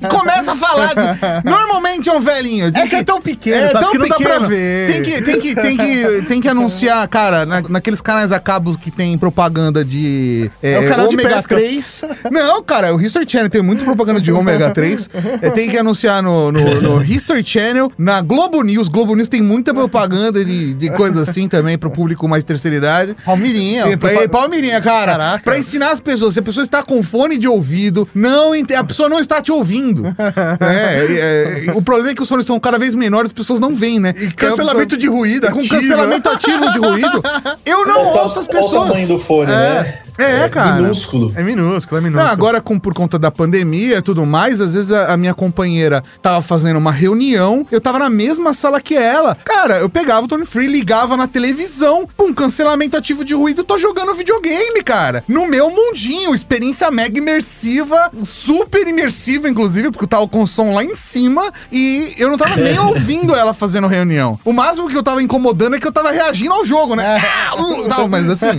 [0.00, 0.88] E começa a falar.
[0.94, 2.70] De, normalmente é um velhinho.
[2.74, 4.92] É que é tão pequeno, é sabe, tão que não dá pra ver.
[4.92, 8.76] Tem que, tem que, tem que, tem que anunciar, cara, na- naqueles canais a cabos
[8.76, 10.50] que tem propaganda de.
[10.62, 11.54] É o canal de ômega pesca.
[11.56, 12.04] 3.
[12.30, 15.08] Não, cara, o History Channel tem muito propaganda de ômega 3.
[15.40, 18.88] É, tem que anunciar no, no, no History Channel, na Globo News.
[18.88, 23.16] Globo News tem muita propaganda de, de coisas assim também pro público mais terceira idade.
[23.24, 23.84] Palmirinha.
[23.84, 25.12] Tem, propa- é, Palmeirinha, cara.
[25.12, 25.42] Caraca.
[25.44, 26.34] Pra ensinar as pessoas.
[26.34, 29.50] Se a pessoa está com fone de ouvido, não ente- a pessoa não está te
[29.50, 30.04] ouvindo.
[30.60, 33.74] É, é, o problema é que os fones estão cada vez menores, as pessoas não
[33.74, 34.14] veem, né?
[34.16, 35.74] E cancelamento de ruído Com ativo.
[35.74, 37.22] cancelamento ativo de ruído,
[37.66, 38.88] eu não ouço as olha o pessoas.
[38.88, 40.00] tamanho do fone, né?
[40.18, 40.76] É, cara.
[40.76, 41.32] Minúsculo.
[41.34, 42.32] É minúsculo, é Não, minúsculo.
[42.32, 46.02] agora, com, por conta da pandemia e tudo mais, às vezes a, a minha companheira
[46.20, 49.36] tava fazendo uma reunião, eu tava na mesma sala que ela.
[49.44, 53.78] Cara, eu pegava o Tony Free, ligava na televisão, pum, cancelamento ativo de ruído, tô
[53.78, 55.24] jogando videogame, cara.
[55.28, 60.74] No meu mundinho, experiência mega imersiva, super imersiva, inclusive, porque eu tava com o som
[60.74, 64.38] lá em cima e eu não tava nem ouvindo ela fazendo reunião.
[64.44, 67.20] O máximo que eu tava incomodando é que eu tava reagindo ao jogo, né?
[67.88, 68.58] Não, mas assim,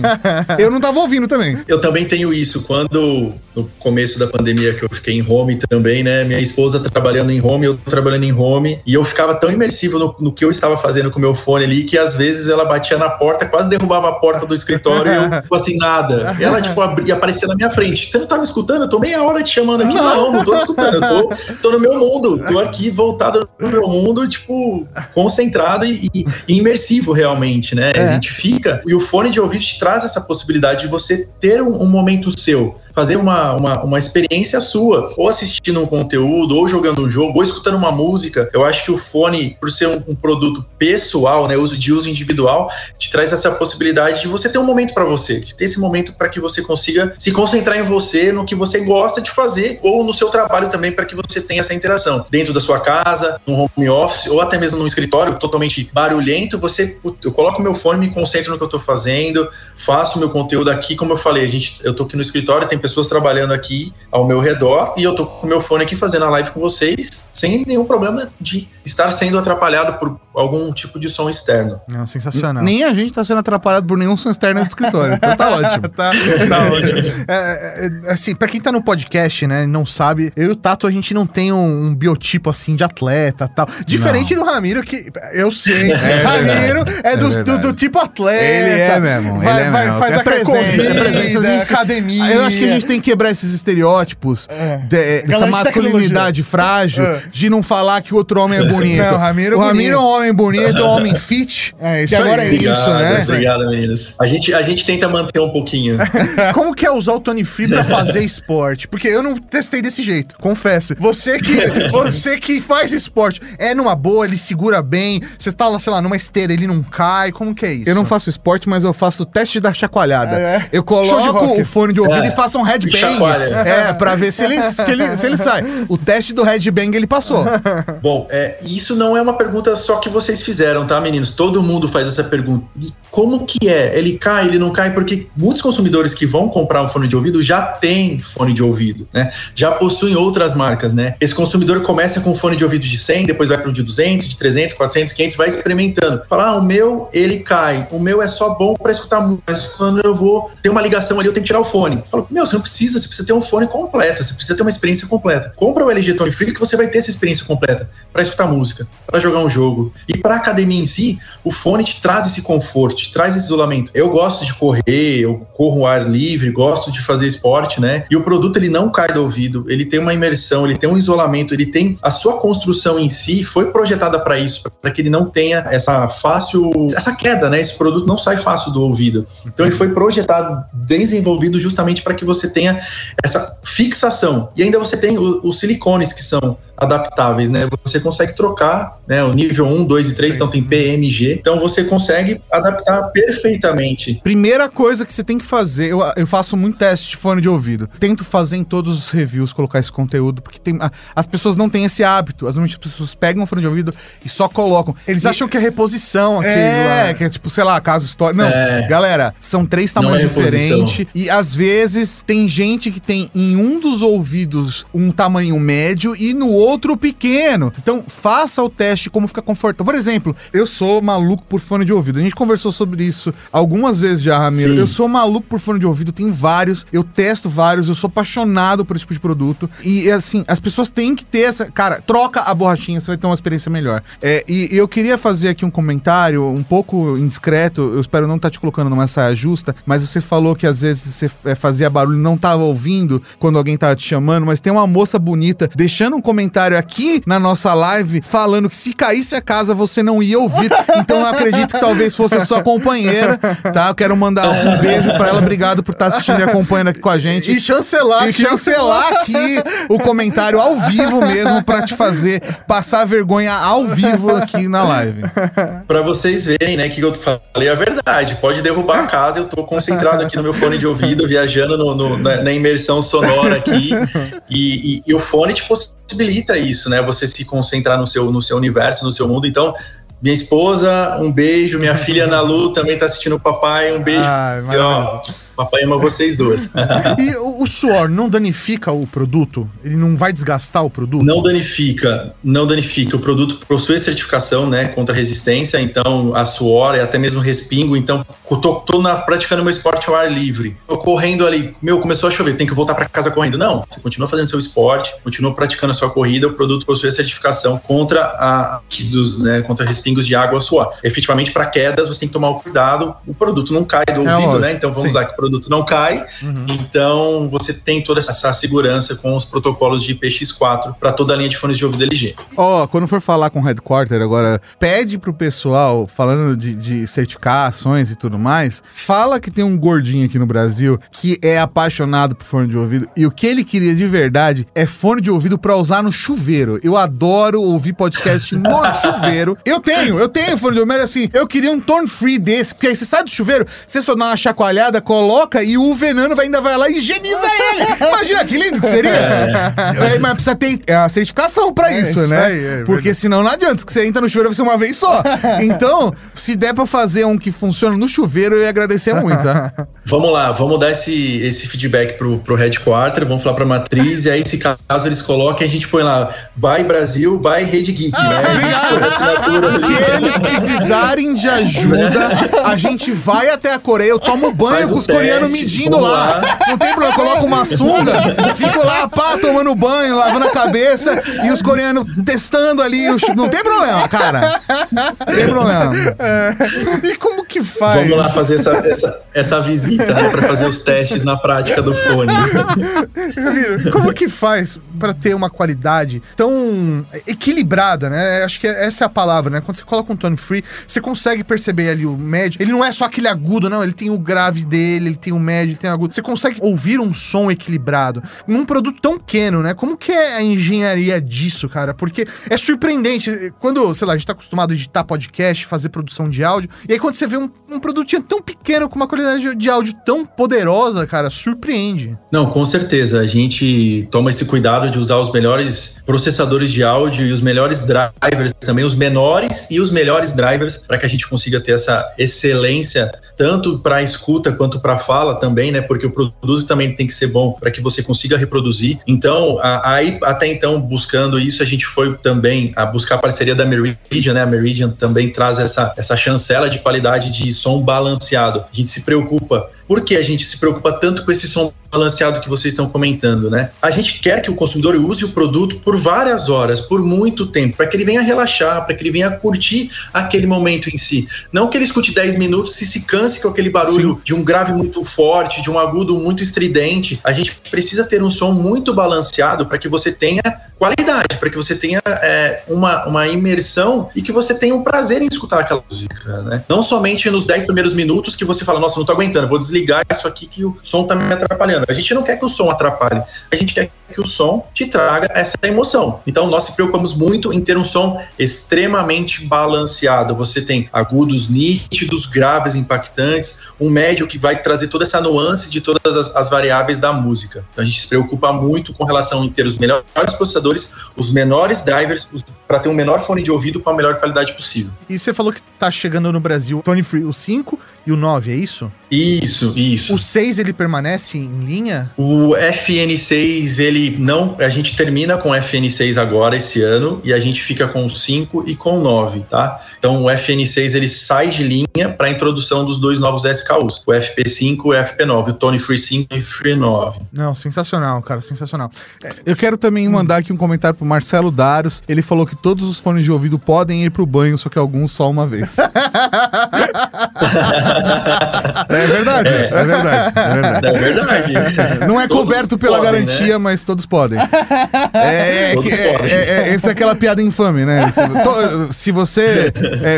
[0.58, 1.43] eu não tava ouvindo também.
[1.68, 2.62] Eu também tenho isso.
[2.64, 6.24] Quando, no começo da pandemia, que eu fiquei em home também, né?
[6.24, 10.14] Minha esposa trabalhando em home, eu trabalhando em home, e eu ficava tão imersivo no,
[10.20, 12.96] no que eu estava fazendo com o meu fone ali, que às vezes ela batia
[12.98, 16.36] na porta, quase derrubava a porta do escritório, e eu, tipo assim, nada.
[16.38, 18.10] E ela, tipo, abria, aparecia na minha frente.
[18.10, 18.82] Você não tá me escutando?
[18.82, 19.94] Eu tô meia hora te chamando aqui.
[19.94, 20.94] Não, não tô te escutando.
[20.94, 21.30] Eu tô,
[21.62, 22.38] tô no meu mundo.
[22.48, 27.92] Tô aqui voltado no meu mundo, tipo, concentrado e, e- e imersivo realmente, né?
[27.96, 28.82] A gente fica.
[28.86, 32.30] E o fone de ouvido te traz essa possibilidade de você ter um, um momento
[32.40, 32.80] seu.
[32.94, 37.42] Fazer uma, uma, uma experiência sua, ou assistindo um conteúdo, ou jogando um jogo, ou
[37.42, 38.48] escutando uma música.
[38.52, 42.08] Eu acho que o fone, por ser um, um produto pessoal, né, uso de uso
[42.08, 45.80] individual, te traz essa possibilidade de você ter um momento para você, de ter esse
[45.80, 49.78] momento para que você consiga se concentrar em você, no que você gosta de fazer,
[49.82, 52.24] ou no seu trabalho também, para que você tenha essa interação.
[52.30, 56.98] Dentro da sua casa, no home office, ou até mesmo num escritório totalmente barulhento, você,
[57.24, 60.94] eu coloco meu fone, me concentro no que eu tô fazendo, faço meu conteúdo aqui,
[60.94, 64.26] como eu falei, a gente, eu tô aqui no escritório, tem pessoas trabalhando aqui ao
[64.26, 67.30] meu redor, e eu tô com o meu fone aqui fazendo a live com vocês,
[67.32, 71.80] sem nenhum problema de estar sendo atrapalhado por algum tipo de som externo.
[71.88, 72.62] Não, sensacional.
[72.62, 75.14] Nem a gente tá sendo atrapalhado por nenhum som externo do escritório.
[75.14, 75.88] Então tá ótimo.
[75.88, 76.10] tá,
[76.46, 77.14] tá ótimo.
[77.26, 80.56] É, é, assim, pra quem tá no podcast, né, e não sabe, eu e o
[80.56, 83.66] Tato, a gente não tem um, um biotipo assim de atleta tal.
[83.86, 85.90] Diferente do Ramiro, que eu sei.
[85.92, 87.76] Ramiro é, do, É do, do verdade.
[87.78, 88.44] tipo atleta.
[88.44, 89.98] Ele é mesmo, Vai, ele é vai, mesmo.
[89.98, 92.26] faz É a presença, corrida, é presença de- academia.
[92.32, 94.48] Eu acho que a gente tem que quebrar esses estereótipos,
[94.88, 97.22] de- essa masculinidade frágil, É.
[97.30, 99.02] de não falar que o outro homem é bonito.
[99.02, 101.74] Não, o Ramiro é o Ramiro é um homem bonito, é um homem fit.
[101.80, 102.50] É, isso agora aí.
[102.56, 103.22] é isso, né?
[103.22, 104.14] Obrigado, meninas.
[104.20, 105.98] A gente, a gente tenta manter um pouquinho.
[106.54, 108.86] Como que é usar o Tony Free pra fazer esporte?
[108.88, 110.94] Porque eu não testei desse jeito, confesso.
[110.98, 111.54] Você que,
[111.90, 116.00] você que faz esporte, é numa boa, ele segura bem, você tá lá, sei lá,
[116.02, 117.88] numa esteira, ele não cai, como que é isso?
[117.88, 120.36] Eu não faço esporte, mas eu faço o teste da chacoalhada.
[120.38, 120.66] É, é.
[120.72, 122.28] Eu coloco o fone de ouvido É.
[122.28, 122.98] e faço um headbang.
[122.98, 123.44] Chacoalha.
[123.64, 125.64] É, pra ver se ele, que ele- se ele sai.
[125.88, 127.44] O teste do headbang ele passou.
[128.02, 131.30] Bom, é, isso não é uma pergunta só que vocês fizeram, tá, meninos?
[131.30, 132.64] Todo mundo faz essa pergunta.
[132.80, 133.96] E como que é?
[133.96, 134.92] Ele cai, ele não cai?
[134.92, 139.06] Porque muitos consumidores que vão comprar um fone de ouvido já têm fone de ouvido,
[139.12, 139.30] né?
[139.54, 141.14] Já possuem outras marcas, né?
[141.20, 143.82] Esse consumidor começa com um fone de ouvido de 100, depois vai para o de
[143.82, 146.22] 200, de 300, 400, 500, vai experimentando.
[146.28, 147.86] Fala, ah, o meu, ele cai.
[147.90, 149.42] O meu é só bom para escutar música.
[149.46, 152.02] Mas quando eu vou ter uma ligação ali, eu tenho que tirar o fone.
[152.10, 154.70] Falo, meu, você não precisa, você precisa ter um fone completo, você precisa ter uma
[154.70, 155.52] experiência completa.
[155.56, 158.86] Compra o LG Tone Free que você vai ter essa experiência completa para escutar música,
[159.06, 159.92] para jogar um jogo.
[160.08, 163.90] E para academia em si, o fone te traz esse conforto, te traz esse isolamento.
[163.94, 168.04] Eu gosto de correr, eu corro ao ar livre, gosto de fazer esporte, né?
[168.10, 170.96] E o produto ele não cai do ouvido, ele tem uma imersão, ele tem um
[170.96, 175.10] isolamento, ele tem a sua construção em si foi projetada para isso, para que ele
[175.10, 177.60] não tenha essa fácil, essa queda, né?
[177.60, 179.26] Esse produto não sai fácil do ouvido.
[179.46, 182.78] Então ele foi projetado, desenvolvido justamente para que você tenha
[183.22, 184.50] essa fixação.
[184.56, 187.68] E ainda você tem o- os silicones que são adaptáveis, né?
[187.84, 189.22] Você consegue trocar, né?
[189.22, 191.34] O nível 1, 2 e 3, então tem PMG.
[191.40, 194.20] Então você consegue adaptar perfeitamente.
[194.24, 197.48] Primeira coisa que você tem que fazer, eu, eu faço muito teste de fone de
[197.48, 197.88] ouvido.
[198.00, 201.68] Tento fazer em todos os reviews colocar esse conteúdo, porque tem, a- as pessoas não
[201.68, 202.46] têm esse hábito.
[202.48, 204.94] As, pessoas pegam o fone de ouvido e só colocam.
[205.06, 207.14] Eles E- acham que é reposição aquele É, lá.
[207.14, 208.42] que é tipo, sei lá, caso histórico.
[208.42, 208.86] Não, É.
[208.88, 211.06] galera, são três Não tamanhos é diferentes.
[211.14, 216.34] E às vezes tem gente que tem em um dos ouvidos um tamanho médio e
[216.34, 217.72] no outro pequeno.
[217.78, 219.84] Então faça o teste como fica confortável.
[219.84, 222.18] Por exemplo, eu sou maluco por fone de ouvido.
[222.18, 224.72] A gente conversou sobre isso algumas vezes já, Ramiro.
[224.72, 224.78] Sim.
[224.78, 228.84] Eu sou maluco por fone de ouvido, tem vários, eu testo vários, eu sou apaixonado
[228.84, 229.68] por esse tipo de produto.
[229.82, 231.66] E assim, as pessoas têm que ter essa.
[231.70, 234.02] Cara, troca a borrachinha, você vai ter uma experiência melhor.
[234.22, 238.50] É, e eu queria fazer aqui um comentário um pouco indiscreto, eu espero não estar
[238.50, 242.13] te colocando numa saia justa, mas você falou que às vezes você é, fazia barulho
[242.16, 246.20] não tava ouvindo quando alguém tava te chamando, mas tem uma moça bonita deixando um
[246.20, 250.70] comentário aqui na nossa live falando que se caísse a casa você não ia ouvir.
[250.96, 253.38] Então eu acredito que talvez fosse a sua companheira,
[253.72, 253.88] tá?
[253.88, 257.10] Eu quero mandar um beijo pra ela, obrigado por estar assistindo e acompanhando aqui com
[257.10, 257.50] a gente.
[257.54, 258.42] E chancelar E aqui.
[258.42, 264.68] chancelar aqui o comentário ao vivo mesmo pra te fazer passar vergonha ao vivo aqui
[264.68, 265.22] na live.
[265.86, 268.36] Para vocês verem, né, que eu falei a verdade.
[268.40, 271.94] Pode derrubar a casa, eu tô concentrado aqui no meu fone de ouvido, viajando no-
[271.94, 273.90] no- na, na imersão sonora aqui.
[274.50, 277.00] E, e- e o fone te possibilita isso, né?
[277.02, 279.46] Você se concentrar no seu, no seu universo, no seu mundo.
[279.46, 279.72] Então,
[280.20, 281.78] minha esposa, um beijo.
[281.78, 284.22] Minha filha Ana Lu também tá assistindo o papai, um beijo.
[284.22, 285.22] Ai, E, ó,
[285.56, 286.72] papai ama vocês duas.
[287.18, 289.68] E o, suor não danifica o produto?
[289.84, 291.24] Ele não vai desgastar o produto?
[291.24, 293.16] Não danifica, não danifica.
[293.16, 297.96] O produto possui certificação, né, contra resistência, então a suor e até mesmo respingo.
[297.96, 300.76] Então, tô, tô na, praticando meu esporte ao ar livre.
[300.86, 303.56] Tô correndo ali, meu, começou a chover, tem que voltar para casa correndo.
[303.56, 307.12] Não, você continua fazendo seu esporte, continua praticando a sua corrida, o produto possui a
[307.12, 308.80] certificação contra a
[309.10, 310.92] dos, né, contra respingos de água ou suor.
[311.02, 313.14] Efetivamente, para quedas, você tem que tomar o cuidado.
[313.26, 314.72] O produto não cai do É ouvido, né?
[314.72, 315.16] Então vamos sim.
[315.16, 316.24] lá, que o produto não cai.
[316.42, 316.66] Uhum.
[316.70, 321.48] Então, você tem toda essa segurança com os protocolos de IPX4 para toda a linha
[321.48, 322.34] de fones de ouvido LG.
[322.56, 328.10] Ó, quando for falar com o headquarter agora, pede pro pessoal, falando de, de certificações
[328.10, 332.44] e tudo mais, fala que tem um gordinho aqui no Brasil que é apaixonado por
[332.44, 335.76] fone de ouvido e o que ele queria de verdade é fone de ouvido pra
[335.76, 336.80] usar no chuveiro.
[336.82, 338.70] Eu adoro ouvir podcast no
[339.02, 339.58] chuveiro.
[339.64, 342.74] Eu tenho, eu tenho fone de ouvido, mas assim, eu queria um tone free desse,
[342.74, 345.33] porque aí você sai do chuveiro, você só dá uma chacoalhada, coloca
[345.64, 347.40] e o veneno vai, ainda vai lá e higieniza
[347.74, 348.08] ele.
[348.08, 349.10] Imagina que lindo que seria.
[349.10, 352.44] É, mas precisa ter a certificação pra É, isso, isso né?
[352.44, 353.14] aí, é Porque verdade.
[353.16, 355.22] senão não adianta, que você entra no chuveiro vai ser uma vez só.
[355.60, 359.72] Então, se der pra fazer um que funcione no chuveiro, eu ia agradecer muito, tá?
[360.06, 364.30] Vamos lá, vamos dar esse, esse feedback pro, pro headquarter, vamos falar pra matriz, e
[364.30, 368.36] aí, se caso eles coloquem, a gente põe lá, by Brasil, by Rede Geek, né?
[368.36, 372.28] A gente põe a assinatura Se eles precisarem de ajuda,
[372.64, 375.98] a gente vai até a Coreia, eu tomo banho Faz com os coreanos teste, medindo
[375.98, 376.10] lá.
[376.40, 376.58] lá.
[376.68, 378.12] Não tem problema, coloco uma sunga,
[378.54, 383.08] fico lá, pá, tomando banho, lavando a cabeça, e os coreanos testando ali.
[383.10, 384.60] os- Não tem problema, cara.
[384.92, 385.92] Não tem problema.
[387.02, 387.94] E como que faz?
[387.94, 391.94] Vamos lá fazer essa, essa, essa visita, né, para fazer os testes na prática do
[391.94, 392.32] fone.
[393.92, 398.42] Como que faz para ter uma qualidade tão equilibrada, né?
[398.44, 399.62] Acho que essa é a palavra, né?
[399.64, 402.60] Quando você coloca um tone free, você consegue perceber ali o médio.
[402.62, 403.82] Ele não é só aquele agudo, não.
[403.82, 406.14] Ele tem o grave dele, tem o médio, tem o agudo.
[406.14, 409.74] Você consegue ouvir um som equilibrado num produto tão pequeno, né?
[409.74, 411.94] Como que é a engenharia disso, cara?
[411.94, 413.52] Porque é surpreendente.
[413.58, 416.92] Quando, sei lá, a gente tá acostumado a editar podcast, fazer produção de áudio, e
[416.92, 420.24] aí quando você vê um, um produtinho tão pequeno com uma qualidade de áudio tão
[420.26, 422.16] poderosa, cara, surpreende.
[422.32, 423.20] Não, com certeza.
[423.20, 427.86] A gente toma esse cuidado de usar os melhores processadores de áudio e os melhores
[427.86, 432.12] drivers também, os menores e os melhores drivers, para que a gente consiga ter essa
[432.18, 435.80] excelência, tanto para escuta quanto para fala também, né?
[435.80, 438.98] Porque o produto também tem que ser bom para que você consiga reproduzir.
[439.06, 443.64] Então, aí até então, buscando isso, a gente foi também a buscar a parceria da
[443.64, 444.42] Meridian, né?
[444.42, 448.60] A Meridian também traz essa, essa chancela de qualidade de som balanceado.
[448.60, 452.40] A gente se preocupa por que a gente se preocupa tanto com esse som balanceado
[452.40, 453.70] que vocês estão comentando, né?
[453.80, 457.76] A gente quer que o consumidor use o produto por várias horas, por muito tempo,
[457.76, 461.28] para que ele venha relaxar, para que ele venha curtir aquele momento em si.
[461.52, 464.20] Não que ele escute 10 minutos e se canse com aquele barulho Sim.
[464.24, 467.20] de um grave muito forte, de um agudo muito estridente.
[467.22, 470.42] A gente precisa ter um som muito balanceado para que você tenha
[470.84, 475.22] qualidade, para que você tenha é, uma, uma imersão e que você tenha um prazer
[475.22, 476.62] em escutar aquela música, né?
[476.68, 480.04] Não somente nos 10 primeiros minutos que você fala, nossa, não tô aguentando, vou desligar
[480.12, 481.86] isso aqui que o som tá me atrapalhando.
[481.88, 484.86] A gente não quer que o som atrapalhe, a gente quer que o som te
[484.86, 486.20] traga essa emoção.
[486.26, 490.34] Então nós se preocupamos muito em ter um som extremamente balanceado.
[490.36, 495.80] Você tem agudos nítidos, graves impactantes, um médio que vai trazer toda essa nuance de
[495.80, 497.64] todas as, as variáveis da música.
[497.72, 500.04] Então a gente se preocupa muito com relação em ter os melhores
[500.36, 500.73] processadores,
[501.16, 502.28] os menores drivers,
[502.66, 504.90] para ter um menor fone de ouvido com a melhor qualidade possível.
[505.08, 508.52] E você falou que tá chegando no Brasil Tony Free o 5 e o 9,
[508.52, 508.90] é isso?
[509.14, 510.12] Isso, isso.
[510.12, 512.10] O 6 ele permanece em linha?
[512.16, 517.38] O FN6 ele não, a gente termina com o FN6 agora esse ano e a
[517.38, 519.80] gente fica com o 5 e com o 9, tá?
[519.98, 524.10] Então o FN6 ele sai de linha para a introdução dos dois novos SKUs, o
[524.10, 527.20] FP5 e o FP9, o Tony Free 5 e Free 9.
[527.32, 528.90] Não, sensacional, cara, sensacional.
[529.46, 532.02] Eu quero também mandar aqui um comentário pro Marcelo Daros.
[532.08, 535.12] Ele falou que todos os fones de ouvido podem ir pro banho, só que alguns
[535.12, 535.76] só uma vez.
[538.88, 539.66] é verdade, é.
[539.66, 539.84] é.
[539.84, 541.56] verdade, é verdade.
[541.56, 542.06] É verdade.
[542.06, 543.58] Não é todos coberto pela podem, garantia, né?
[543.58, 544.38] mas todos podem.
[545.12, 546.30] É, é todos é, podem.
[546.30, 548.10] É, essa é aquela piada infame, né?
[548.10, 549.72] Se, to, se você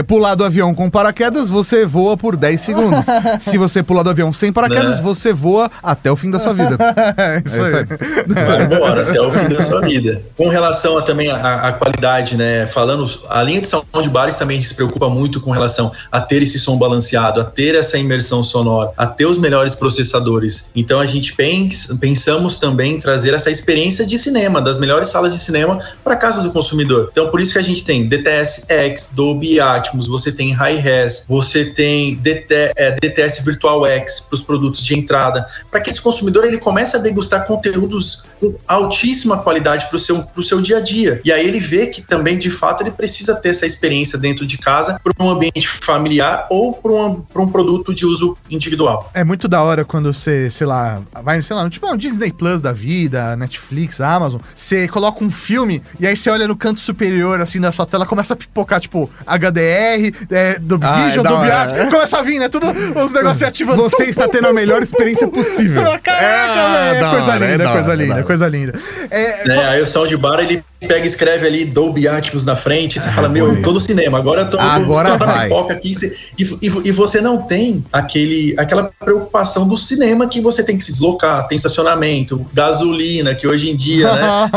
[0.07, 3.07] pular do avião com paraquedas, você voa por 10 segundos.
[3.41, 5.03] Se você pular do avião sem paraquedas, né?
[5.03, 6.77] você voa até o fim da sua vida.
[7.17, 7.85] É isso aí.
[8.27, 10.23] Vai embora, até o fim da sua vida.
[10.37, 12.67] Com relação a, também à qualidade, né?
[12.67, 16.77] Falando, a linha de soundbars também se preocupa muito com relação a ter esse som
[16.77, 20.71] balanceado, a ter essa imersão sonora, a ter os melhores processadores.
[20.75, 25.33] Então a gente pensa, pensamos também em trazer essa experiência de cinema, das melhores salas
[25.33, 27.09] de cinema para casa do consumidor.
[27.13, 31.65] Então por isso que a gente tem DTS X, Dolby Atmos, você tem Hi-Res, você
[31.65, 36.45] tem DT, é, DTS Virtual X para os produtos de entrada, para que esse consumidor
[36.45, 41.21] ele comece a degustar conteúdos com altíssima qualidade para o seu, seu dia a dia.
[41.25, 44.59] E aí ele vê que também, de fato, ele precisa ter essa experiência dentro de
[44.59, 49.11] casa para um ambiente familiar ou para um, um produto de uso individual.
[49.15, 52.61] É muito da hora quando você, sei lá, vai, sei lá, tipo um Disney Plus
[52.61, 57.41] da vida, Netflix, Amazon, você coloca um filme e aí você olha no canto superior,
[57.41, 61.37] assim, da sua tela, começa a pipocar, tipo, HDR, é, do ah, Vision, é do
[61.39, 62.49] VR, começa a vir, né?
[62.49, 63.83] Tudo os negócios ativando.
[63.83, 65.75] Você está tendo a melhor experiência possível.
[65.75, 68.79] Você fala, caraca, é, é coisa linda, é coisa linda, coisa linda.
[69.11, 73.01] É, é, aí o soundbar, ele pega e escreve ali Dolby Atmos na frente, e
[73.01, 75.95] você ah, fala, meu, eu tô no cinema, agora eu tô agora da pipoca aqui,
[76.39, 80.85] e, e, e, você não tem aquele, aquela preocupação do cinema que você tem que
[80.85, 84.51] se deslocar, tem estacionamento, gasolina, que hoje em dia, né,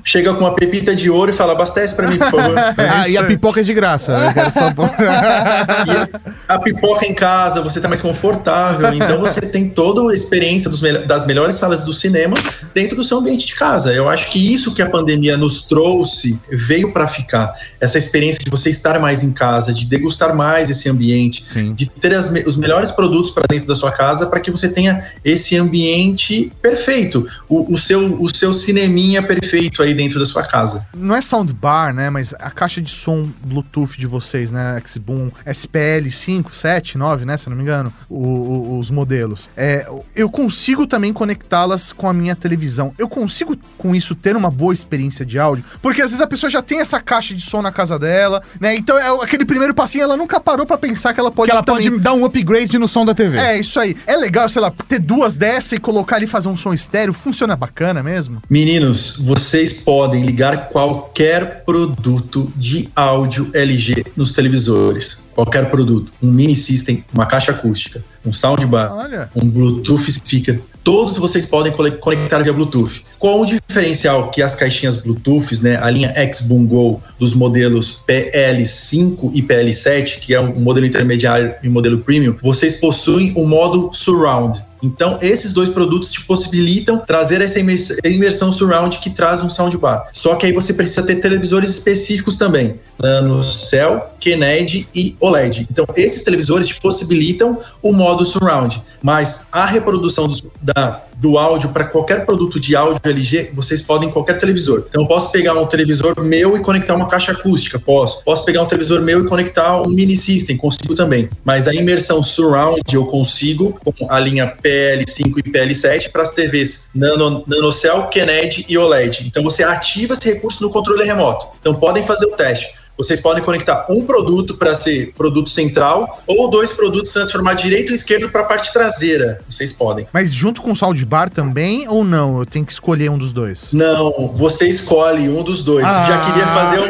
[0.02, 2.54] chega com uma pepita de ouro e fala, abastece pra mim, por favor.
[2.78, 4.72] ah, e a pipoca é de graça, eu quero só...
[6.48, 10.70] a, a pipoca em casa, você tá mais confortável, então você tem toda a experiência
[10.70, 12.36] dos, das melhores salas do cinema
[12.74, 13.92] dentro do seu ambiente de casa.
[13.92, 17.52] Eu acho que isso que a pandemia nos trouxe, veio para ficar.
[17.80, 21.74] Essa experiência de você estar mais em casa, de degustar mais esse ambiente, Sim.
[21.74, 25.04] de ter as, os melhores produtos para dentro da sua casa para que você tenha
[25.24, 30.86] esse ambiente perfeito, o, o, seu, o seu cineminha perfeito aí dentro da sua casa.
[30.94, 32.10] Não é soundbar, né?
[32.10, 34.80] Mas a caixa de som Bluetooth de vocês, né?
[34.86, 37.36] Xboom SPL 5, 7, 9, né?
[37.36, 39.50] Se não me engano, o, o, os modelos.
[39.56, 42.92] É, eu consigo também conectá-las com a minha televisão.
[42.98, 45.64] Eu eu consigo com isso ter uma boa experiência de áudio?
[45.80, 48.74] Porque às vezes a pessoa já tem essa caixa de som na casa dela, né?
[48.76, 51.64] Então é aquele primeiro passinho, ela nunca parou para pensar que ela pode que ela
[51.64, 51.90] também...
[51.90, 53.38] pode dar um upgrade no som da TV.
[53.38, 53.96] É, isso aí.
[54.06, 57.12] É legal, sei lá, ter duas dessa e colocar ali e fazer um som estéreo,
[57.12, 58.42] funciona bacana mesmo?
[58.50, 66.56] Meninos, vocês podem ligar qualquer produto de áudio LG nos televisores qualquer produto, um mini
[66.56, 69.30] system, uma caixa acústica, um soundbar, Olha.
[69.36, 71.70] um Bluetooth speaker, todos vocês podem
[72.00, 73.04] conectar via Bluetooth.
[73.18, 79.30] Com o diferencial que as caixinhas Bluetooth, né, a linha X-Boom Go dos modelos PL5
[79.34, 83.46] e PL7, que é um modelo intermediário e um modelo premium, vocês possuem o um
[83.46, 84.64] modo Surround.
[84.82, 90.08] Então, esses dois produtos te possibilitam trazer essa imersão surround que traz um soundbar.
[90.12, 95.66] Só que aí você precisa ter televisores específicos também, Nano Cell, Kennedy e OLED.
[95.70, 101.70] Então, esses televisores te possibilitam o modo surround, mas a reprodução dos, da do áudio
[101.70, 104.84] para qualquer produto de áudio LG, vocês podem em qualquer televisor.
[104.88, 108.22] Então eu posso pegar um televisor meu e conectar uma caixa acústica, posso.
[108.24, 111.28] Posso pegar um televisor meu e conectar um mini system, consigo também.
[111.44, 116.88] Mas a imersão surround eu consigo com a linha PL5 e PL7 para as TVs
[116.94, 119.26] Nano, NanoCell, Kennedy e OLED.
[119.26, 121.48] Então você ativa esse recurso no controle remoto.
[121.60, 122.85] Então podem fazer o teste.
[122.96, 127.94] Vocês podem conectar um produto para ser produto central ou dois produtos transformar direito e
[127.94, 129.40] esquerdo para a parte traseira.
[129.48, 130.06] Vocês podem.
[130.12, 132.38] Mas junto com o soundbar também ou não?
[132.38, 133.72] Eu tenho que escolher um dos dois?
[133.72, 135.84] Não, você escolhe um dos dois.
[135.86, 136.06] Ah.
[136.06, 136.86] Já queria fazer um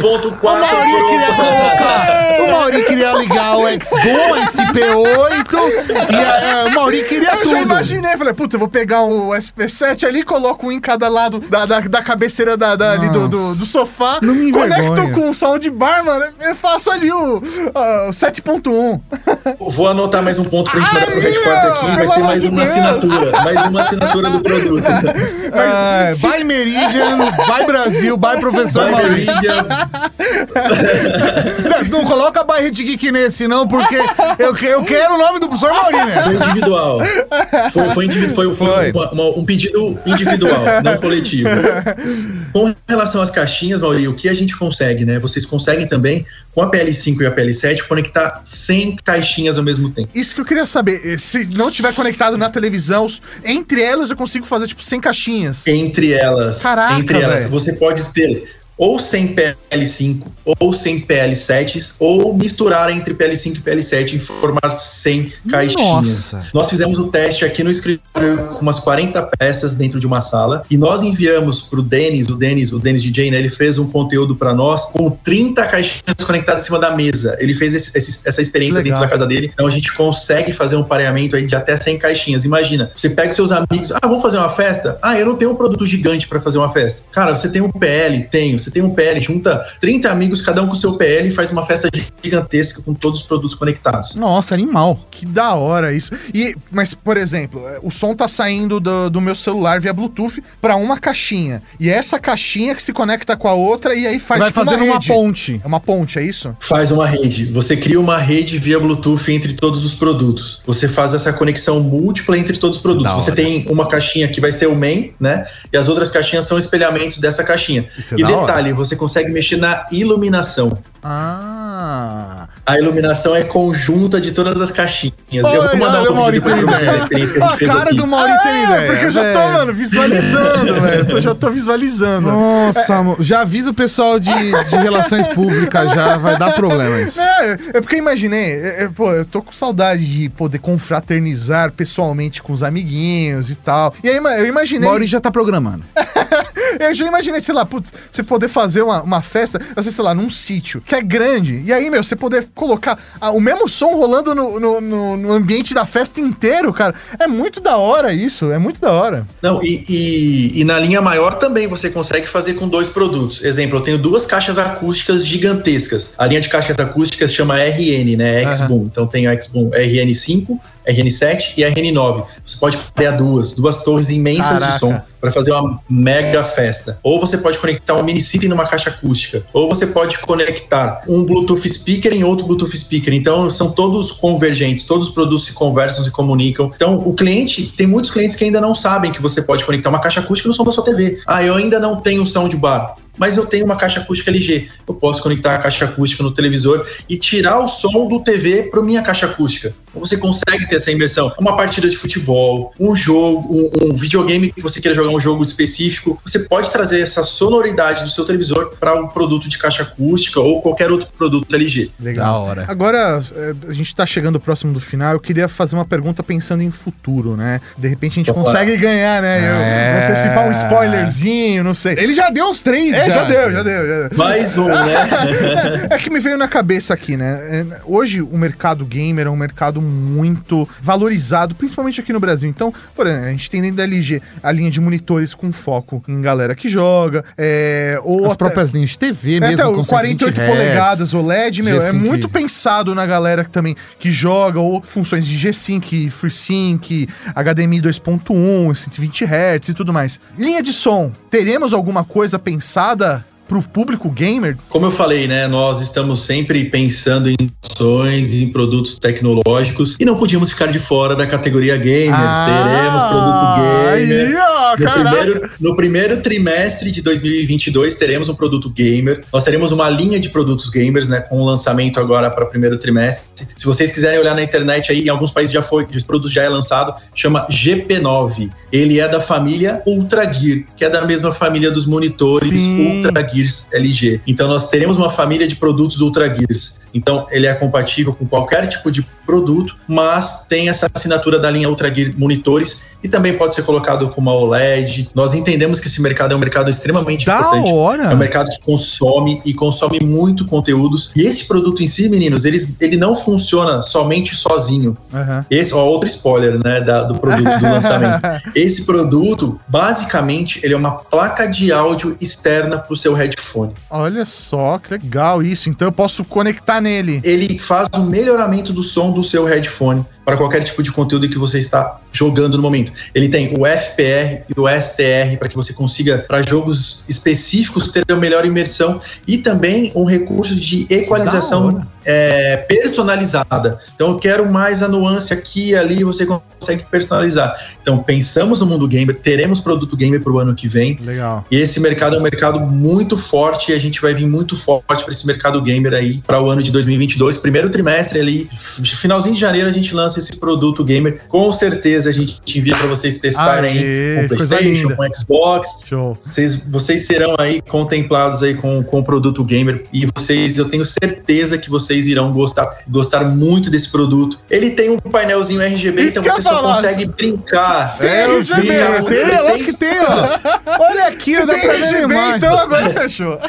[0.00, 0.38] 5.1.4.
[0.40, 2.28] Ah, o Mauri queria colocar.
[2.38, 5.48] O Mauri queria ligar o Xbox, o SP8
[6.10, 7.27] e a, a, o Mauri queria
[7.58, 11.40] eu imaginei, falei, putz, eu vou pegar o SP7 ali, coloco um em cada lado
[11.40, 14.18] da, da, da cabeceira da, da ali do, do, do, sofá.
[14.22, 19.00] Não me conecto com o soundbar, mano, eu faço ali o, uh, 7.1.
[19.58, 22.64] Vou anotar mais um ponto pra gente mandar pro headquarter aqui, vai ser mais uma
[22.64, 22.70] Deus.
[22.70, 24.88] assinatura, mais uma assinatura do produto.
[25.50, 29.66] Ah, vai Meridian, vai Brasil, vai professor vai Meridian.
[31.90, 33.96] não coloca By Hit Geek nesse não, porque
[34.38, 36.06] eu, eu quero o nome do professor Maurinho.
[36.06, 36.34] Né?
[36.34, 36.98] Individual.
[37.72, 39.06] Foi, foi, individu foi, foi, foi.
[39.12, 41.48] Uma, um pedido individual, não coletivo.
[42.52, 45.18] Com relação às caixinhas, Maurinho, o que a gente consegue consegue, né?
[45.18, 46.24] Vocês conseguem também,
[46.54, 50.08] com a PL5 e a PL7, conectar 100 caixinhas ao mesmo tempo.
[50.14, 51.00] Isso que eu queria saber.
[51.04, 53.06] Eh, se não tiver conectado na televisão,
[53.44, 55.66] entre elas eu consigo fazer, tipo, 100 caixinhas.
[55.66, 56.62] Entre elas.
[56.62, 57.40] Caraca, Entre elas.
[57.40, 57.50] Véio.
[57.50, 60.22] Você pode ter ou sem PL5
[60.60, 66.32] ou sem PL7 ou misturar entre PL5 e PL7 e formar 100 caixinhas.
[66.32, 66.46] Nossa.
[66.54, 70.62] Nós fizemos o teste aqui no escritório com umas 40 peças dentro de uma sala
[70.70, 73.88] e nós enviamos para o Denis, o Denis, o Denis DJ, né, ele fez um
[73.88, 77.36] conteúdo para nós com 30 caixinhas conectadas em cima da mesa.
[77.40, 79.00] Ele fez esse, esse, essa experiência Legal.
[79.00, 79.50] dentro da casa dele.
[79.52, 82.44] Então a gente consegue fazer um pareamento aí de até 100 caixinhas.
[82.44, 84.98] Imagina, você pega seus amigos, ah, vamos fazer uma festa?
[85.02, 87.02] Ah, eu não tenho um produto gigante para fazer uma festa.
[87.10, 88.24] Cara, você tem um PL?
[88.30, 91.50] Tenho você tem um PL, junta 30 amigos, cada um com seu PL e faz
[91.50, 91.88] uma festa
[92.22, 94.14] gigantesca com todos os produtos conectados.
[94.14, 95.00] Nossa, animal.
[95.10, 96.10] Que da hora isso.
[96.32, 100.42] E, mas, por exemplo, é, o som tá saindo do, do meu celular via Bluetooth
[100.60, 101.62] para uma caixinha.
[101.78, 104.64] E é essa caixinha que se conecta com a outra e aí faz Vai tipo,
[104.64, 105.60] fazendo uma, uma, ponte.
[105.62, 106.56] É uma ponte, é isso?
[106.60, 107.46] Faz uma rede.
[107.46, 110.62] Você cria uma rede via Bluetooth entre todos os produtos.
[110.66, 113.12] Você faz essa conexão múltipla entre todos os produtos.
[113.12, 115.44] Você tem uma caixinha que vai ser o main, né?
[115.72, 117.86] E as outras caixinhas são espelhamentos dessa caixinha.
[117.98, 118.57] Isso é e detalhe, hora.
[118.72, 120.78] Você consegue mexer na iluminação.
[121.02, 122.48] Ah.
[122.66, 125.14] A iluminação é conjunta de todas as caixinhas.
[125.32, 127.82] eu vou mandar um vídeo pra vocês da experiência que a gente a fez cara
[127.84, 127.94] aqui.
[127.94, 128.90] do Mauri tem é, ideia.
[128.90, 131.10] Porque eu já tô, mano, visualizando, velho.
[131.10, 132.28] Eu já tô visualizando.
[132.28, 137.20] Nossa, é, já avisa o pessoal de, de relações públicas, já vai dar problema isso.
[137.20, 141.72] É, é porque eu imaginei, é, é, pô, eu tô com saudade de poder confraternizar
[141.72, 143.94] pessoalmente com os amiguinhos e tal.
[144.02, 144.88] E aí eu imaginei...
[144.88, 145.84] Mauri já tá programando.
[146.78, 150.28] eu já imaginei, sei lá, putz, você poder fazer uma, uma festa, sei lá, num
[150.30, 151.62] sítio, que é grande.
[151.64, 155.32] E aí, meu, você poder colocar ah, o mesmo som rolando no, no, no, no,
[155.32, 156.94] ambiente da festa inteiro, cara.
[157.18, 159.26] É muito da hora isso, é muito da hora.
[159.42, 163.44] Não, e, e, e na linha maior também você consegue fazer com dois produtos.
[163.44, 166.14] Exemplo, eu tenho duas caixas acústicas gigantescas.
[166.18, 168.42] A linha de caixas acústicas chama RN, né?
[168.42, 168.88] X-Boom.
[168.90, 170.58] Então tem o X-Boom RN5,
[170.88, 172.24] RN7 e RN9.
[172.44, 174.72] Você pode criar duas, duas torres imensas Caraca.
[174.72, 176.98] de som para fazer uma mega festa.
[177.02, 179.44] Ou você pode conectar um mini system numa caixa acústica.
[179.52, 183.12] Ou você pode conectar um Bluetooth speaker em outro Bluetooth speaker.
[183.12, 186.70] Então são todos convergentes, todos os produtos se conversam, se comunicam.
[186.74, 190.00] Então o cliente, tem muitos clientes que ainda não sabem que você pode conectar uma
[190.00, 191.20] caixa acústica no som da sua TV.
[191.26, 194.68] Ah, eu ainda não tenho soundbar mas eu tenho uma caixa acústica LG.
[194.86, 198.82] Eu posso conectar a caixa acústica no televisor e tirar o som do TV para
[198.82, 199.74] minha caixa acústica.
[199.88, 201.32] Então você consegue ter essa imersão.
[201.38, 205.42] Uma partida de futebol, um jogo, um, um videogame que você queira jogar um jogo
[205.42, 210.40] específico, você pode trazer essa sonoridade do seu televisor para um produto de caixa acústica
[210.40, 211.90] ou qualquer outro produto LG.
[212.00, 212.24] Legal.
[212.24, 212.64] Da hora.
[212.68, 215.14] Agora, é, a gente está chegando próximo do final.
[215.14, 217.60] Eu queria fazer uma pergunta pensando em futuro, né?
[217.76, 218.42] De repente a gente Opa.
[218.42, 219.38] consegue ganhar, né?
[219.38, 220.04] É.
[220.04, 221.94] antecipar um spoilerzinho, não sei.
[221.98, 224.18] Ele já deu uns três, É, já, já deu, já deu, já deu.
[224.18, 225.88] Mais um, né?
[225.90, 227.40] é que me veio na cabeça aqui, né?
[227.50, 232.48] É, hoje o mercado gamer é um mercado muito valorizado, principalmente aqui no Brasil.
[232.48, 236.02] Então, por exemplo, a gente tem dentro da LG a linha de monitores com foco
[236.08, 239.84] em galera que joga, é, ou as até, próprias linhas de TV mesmo, até, com
[239.84, 241.88] 48 polegadadas OLED, meu, G5.
[241.88, 247.82] é muito pensado na galera que também que joga ou funções de G-Sync, FreeSync, HDMI
[247.82, 250.20] 2.1, 120 Hz e tudo mais.
[250.38, 252.97] Linha de som, teremos alguma coisa pensada
[253.48, 254.56] para o público gamer?
[254.68, 260.04] Como eu falei, né, nós estamos sempre pensando em ações e em produtos tecnológicos e
[260.04, 262.36] não podíamos ficar de fora da categoria gamers.
[262.36, 264.28] Ah, Teremos produto gamer.
[264.28, 269.24] Aí, ó, no, primeiro, no primeiro trimestre de 2022 teremos um produto gamer.
[269.32, 272.76] Nós teremos uma linha de produtos gamers, né, com o lançamento agora para o primeiro
[272.76, 273.46] trimestre.
[273.56, 276.42] Se vocês quiserem olhar na internet aí, em alguns países já foi, os produtos já
[276.42, 278.50] é lançado, chama GP9.
[278.70, 282.96] Ele é da família Ultra Gear, que é da mesma família dos monitores Sim.
[282.96, 284.20] Ultra Gear Gears LG.
[284.26, 286.78] Então nós teremos uma família de produtos Ultra Gears.
[286.92, 291.68] Então ele é compatível com qualquer tipo de produto, mas tem essa assinatura da linha
[291.68, 294.57] Ultra Gear monitores e também pode ser colocado com uma OLED.
[295.14, 297.72] Nós entendemos que esse mercado é um mercado extremamente da importante.
[297.72, 298.04] Hora.
[298.04, 301.12] É um mercado que consome e consome muito conteúdos.
[301.14, 304.96] E esse produto em si, meninos, ele, ele não funciona somente sozinho.
[305.12, 305.44] Uhum.
[305.50, 308.22] Esse, ó, outro spoiler, né, da, do produto do lançamento.
[308.54, 313.72] Esse produto, basicamente, ele é uma placa de áudio externa para o seu headphone.
[313.90, 315.68] Olha só, que legal isso.
[315.68, 317.20] Então eu posso conectar nele.
[317.24, 321.38] Ele faz o melhoramento do som do seu headphone para qualquer tipo de conteúdo que
[321.38, 322.92] você está jogando no momento.
[323.14, 328.04] Ele tem o FPR e o STR para que você consiga, para jogos específicos, ter
[328.12, 333.78] a melhor imersão e também um recurso de equalização é, personalizada.
[333.94, 337.54] Então, eu quero mais a nuance aqui e ali, você consegue personalizar.
[337.82, 340.98] Então, pensamos no mundo gamer, teremos produto gamer para o ano que vem.
[341.04, 341.44] Legal.
[341.50, 345.04] E esse mercado é um mercado muito forte e a gente vai vir muito forte
[345.04, 347.36] para esse mercado gamer aí para o ano de 2022.
[347.36, 351.20] Primeiro trimestre ali, finalzinho de janeiro, a gente lança esse produto gamer.
[351.28, 355.68] Com certeza a gente envia para vocês testarem Aê, aí com PlayStation, com Xbox.
[356.18, 360.86] Vocês, vocês serão aí contemplados aí com, com o produto gamer e vocês, eu tenho
[360.86, 364.38] certeza que vocês irão gostar, gostar muito desse produto.
[364.50, 366.74] Ele tem um painelzinho RGB, Isso então você só falar.
[366.74, 367.96] consegue brincar.
[368.00, 370.78] É, RGB, tem, acho que tem, ó.
[370.80, 373.38] Olha aqui, você dá tem pra RGB, então agora fechou.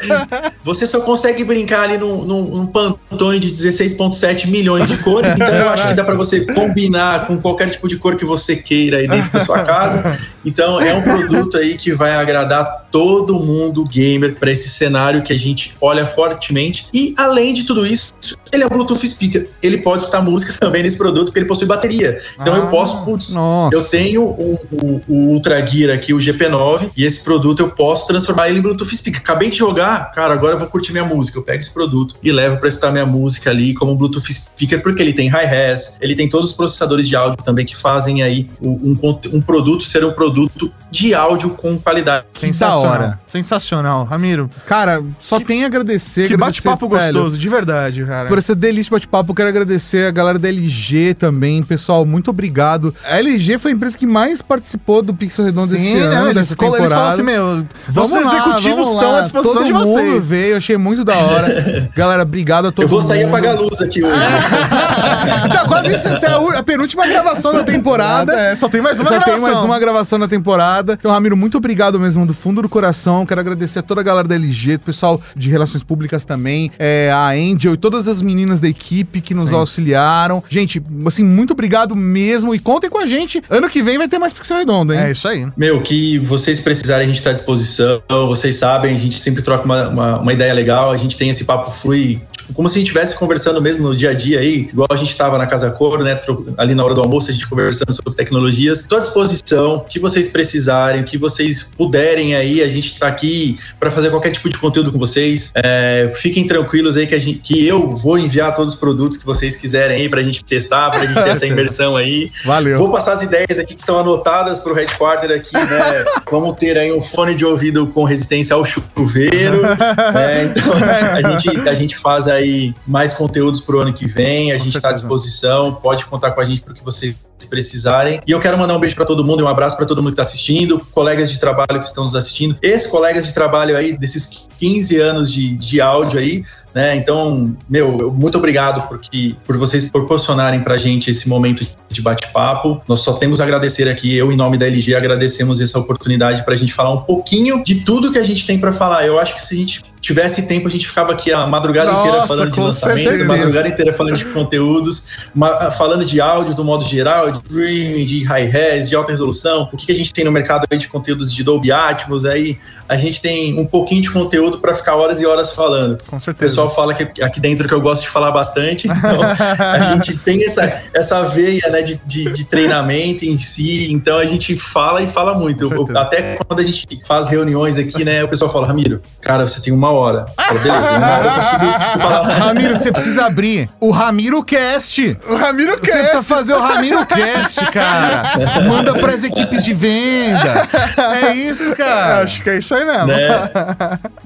[0.62, 5.48] Você só consegue brincar ali num, num, num Pantone de 16.7 milhões de cores, então
[5.48, 8.98] eu acho que dá para você combinar com qualquer tipo de cor que você queira
[8.98, 10.18] aí dentro da sua casa.
[10.44, 15.32] Então é um produto aí que vai agradar todo mundo gamer para esse cenário que
[15.32, 16.88] a gente olha fortemente.
[16.92, 18.12] E além de tudo isso,
[18.52, 19.48] ele é um Bluetooth speaker.
[19.62, 22.20] Ele pode escutar música também nesse produto porque ele possui bateria.
[22.40, 23.76] Então ah, eu posso, putz, nossa.
[23.76, 28.06] eu tenho o, o, o, Ultra Gear aqui, o GP9, e esse produto eu posso
[28.06, 29.20] transformar ele em Bluetooth speaker.
[29.20, 31.38] Acabei de jogar, cara, agora eu vou curtir minha música.
[31.38, 34.82] Eu pego esse produto e levo para escutar minha música ali como um Bluetooth speaker
[34.82, 38.50] porque ele tem hi-res, ele tem todos os processadores de áudio também que fazem aí
[38.60, 38.96] um,
[39.32, 42.26] um produto ser um produto de áudio com qualidade.
[42.34, 43.14] Sensacional.
[43.26, 44.04] Sensacional.
[44.04, 44.50] Ramiro.
[44.66, 46.28] Cara, só que, tem a agradecer.
[46.28, 48.19] Que bate-papo gostoso, de verdade, cara.
[48.28, 51.62] Por essa delícia bate-papo, quero agradecer a galera da LG também.
[51.62, 52.94] Pessoal, muito obrigado.
[53.04, 56.34] A LG foi a empresa que mais participou do Pixel Redondo Sim, esse ano, não,
[56.34, 56.82] dessa temporada.
[56.82, 60.30] Eles falam assim, meu, vamos lá, executivos estão à disposição Todo de vocês.
[60.30, 61.90] Veio, achei muito da hora.
[61.94, 62.90] galera, obrigado a todos.
[62.90, 63.36] Eu vou sair mundo.
[63.36, 64.20] apagar a luz aqui hoje.
[65.52, 68.32] tá quase isso, essa é a, penúltima gravação da temporada.
[68.32, 69.34] É, só tem mais uma só gravação.
[69.34, 70.96] tem mais uma gravação na temporada.
[70.98, 73.24] Então, Ramiro, muito obrigado mesmo do fundo do coração.
[73.24, 77.10] Quero agradecer a toda a galera da LG, o pessoal de relações públicas também, é,
[77.12, 79.54] a Angel e todas as meninas da equipe que nos Sim.
[79.54, 80.42] auxiliaram.
[80.48, 83.42] Gente, assim, muito obrigado mesmo e contem com a gente.
[83.48, 85.00] Ano que vem vai ter mais Pixel Redondo, hein?
[85.00, 85.46] É isso aí.
[85.56, 88.02] Meu, que vocês precisarem, a gente tá à disposição.
[88.08, 90.90] Vocês sabem, a gente sempre troca uma, uma, uma ideia legal.
[90.90, 92.20] A gente tem esse papo flui
[92.54, 95.10] como se a gente estivesse conversando mesmo no dia a dia aí, igual a gente
[95.10, 96.18] estava na Casa Coro, né?
[96.56, 98.80] Ali na hora do almoço, a gente conversando sobre tecnologias.
[98.80, 103.06] Estou à disposição, o que vocês precisarem, o que vocês puderem aí, a gente está
[103.08, 105.52] aqui para fazer qualquer tipo de conteúdo com vocês.
[105.54, 109.24] É, fiquem tranquilos aí que, a gente, que eu vou enviar todos os produtos que
[109.24, 112.30] vocês quiserem aí para a gente testar, para a gente ter essa imersão aí.
[112.44, 112.76] Valeu.
[112.76, 116.04] Vou passar as ideias aqui que estão anotadas para o headquarter aqui, né?
[116.30, 119.62] Vamos ter aí um fone de ouvido com resistência ao chuveiro.
[119.62, 120.50] né?
[120.60, 122.39] Então a gente, a gente faz aí
[122.86, 124.52] mais conteúdos para o ano que vem.
[124.52, 125.74] A com gente está à disposição.
[125.74, 127.14] Pode contar com a gente para o que você
[127.48, 128.20] precisarem.
[128.26, 130.14] E eu quero mandar um beijo para todo mundo e um abraço para todo mundo
[130.14, 134.48] que está assistindo, colegas de trabalho que estão nos assistindo, ex-colegas de trabalho aí desses
[134.58, 136.96] 15 anos de, de áudio aí, né?
[136.96, 142.80] Então, meu, muito obrigado porque, por vocês proporcionarem para gente esse momento de bate-papo.
[142.86, 146.54] Nós só temos a agradecer aqui, eu, em nome da LG, agradecemos essa oportunidade para
[146.54, 149.04] a gente falar um pouquinho de tudo que a gente tem para falar.
[149.04, 152.08] Eu acho que se a gente tivesse tempo, a gente ficava aqui a madrugada Nossa,
[152.08, 155.30] inteira falando de lançamentos, a madrugada inteira falando de conteúdos,
[155.76, 159.86] falando de áudio do modo geral, de streaming, de high-res, de alta resolução, o que,
[159.86, 162.58] que a gente tem no mercado de conteúdos de Dolby Atmos, aí
[162.88, 165.98] a gente tem um pouquinho de conteúdo para ficar horas e horas falando.
[166.06, 166.54] Com certeza.
[166.54, 169.20] O pessoal fala que aqui dentro que eu gosto de falar bastante, então
[169.58, 174.26] a gente tem essa, essa veia né, de, de, de, treinamento em si, então a
[174.26, 175.72] gente fala e fala muito.
[175.72, 179.60] Eu, até quando a gente faz reuniões aqui, né, o pessoal fala, Ramiro, cara, você
[179.60, 180.26] tem uma hora.
[180.36, 182.28] Eu falo, beleza, uma hora eu consigo tipo, falar.
[182.50, 185.16] Ramiro, você precisa abrir o Ramiro Cast.
[185.28, 185.92] O Ramiro Cast.
[185.92, 188.22] Você precisa fazer o Ramiro Cast, cara.
[188.68, 190.68] Manda pras equipes de venda.
[191.22, 192.22] É isso, cara.
[192.22, 193.06] Acho que é isso aí mesmo.
[193.06, 193.50] Né?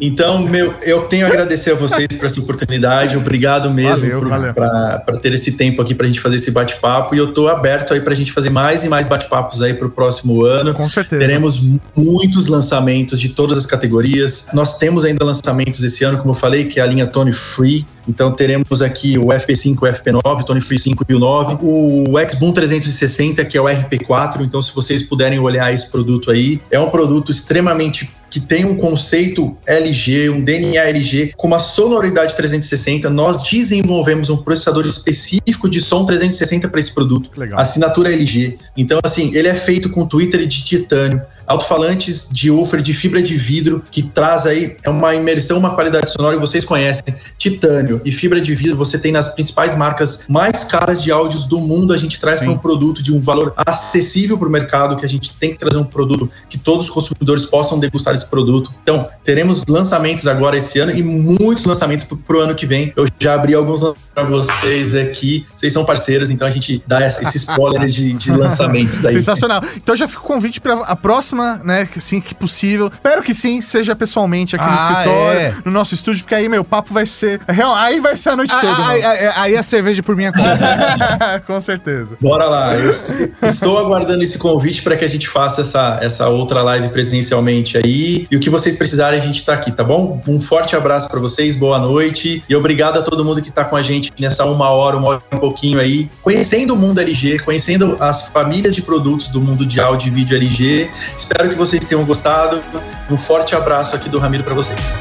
[0.00, 3.16] Então, meu, eu tenho a agradecer a vocês por essa oportunidade.
[3.16, 4.06] Obrigado mesmo
[4.54, 7.14] para ter esse tempo aqui para a gente fazer esse bate-papo.
[7.14, 9.86] E eu estou aberto aí para a gente fazer mais e mais bate-papos aí para
[9.86, 10.72] o próximo ano.
[10.72, 11.24] Com certeza.
[11.24, 11.60] Teremos
[11.94, 14.48] muitos lançamentos de todas as categorias.
[14.52, 17.86] Nós temos ainda lançamentos esse ano, como eu falei, que é a linha Tony Free.
[18.06, 22.52] Então teremos aqui o FP5, o FP9, Tony Free 5 e o 9, o Xboom
[22.52, 24.42] 360, que é o RP4.
[24.42, 28.74] Então, se vocês puderem olhar esse produto aí, é um produto extremamente que tem um
[28.74, 33.08] conceito LG, um DNA LG, com uma sonoridade 360.
[33.08, 37.30] Nós desenvolvemos um processador específico de som 360 para esse produto.
[37.36, 37.60] Legal.
[37.60, 38.58] Assinatura LG.
[38.76, 43.34] Então, assim, ele é feito com Twitter de titânio alto-falantes de woofer de fibra de
[43.36, 47.14] vidro, que traz aí é uma imersão, uma qualidade sonora que vocês conhecem.
[47.38, 51.60] Titânio e fibra de vidro você tem nas principais marcas mais caras de áudios do
[51.60, 51.92] mundo.
[51.92, 55.08] A gente traz para um produto de um valor acessível para o mercado, que a
[55.08, 58.72] gente tem que trazer um produto que todos os consumidores possam degustar esse produto.
[58.82, 62.92] Então, teremos lançamentos agora esse ano e muitos lançamentos para o ano que vem.
[62.96, 63.80] Eu já abri alguns
[64.14, 65.46] para vocês aqui.
[65.54, 69.14] Vocês são parceiros, então a gente dá esse spoiler de, de lançamentos aí.
[69.14, 69.60] Sensacional.
[69.76, 71.88] Então já fica o convite para a próxima próxima, né?
[71.96, 72.90] Assim que possível.
[72.92, 75.54] Espero que sim, seja pessoalmente aqui ah, no escritório, é.
[75.64, 77.40] no nosso estúdio, porque aí, meu, papo vai ser.
[77.48, 78.88] Real, aí vai ser a noite ah, toda.
[78.88, 81.42] Aí, aí, aí, a cerveja por minha conta.
[81.46, 82.16] Com certeza.
[82.20, 82.76] Bora lá.
[82.76, 87.76] Eu estou aguardando esse convite para que a gente faça essa, essa outra live presencialmente
[87.76, 88.26] aí.
[88.30, 90.22] E o que vocês precisarem, a gente está aqui, tá bom?
[90.26, 92.42] Um forte abraço para vocês, boa noite.
[92.48, 95.22] E obrigado a todo mundo que está com a gente nessa uma hora, uma hora
[95.32, 99.64] e um pouquinho aí, conhecendo o mundo LG, conhecendo as famílias de produtos do mundo
[99.66, 100.90] de áudio e vídeo LG.
[101.24, 102.60] Espero que vocês tenham gostado.
[103.10, 105.00] Um forte abraço aqui do Ramiro para vocês.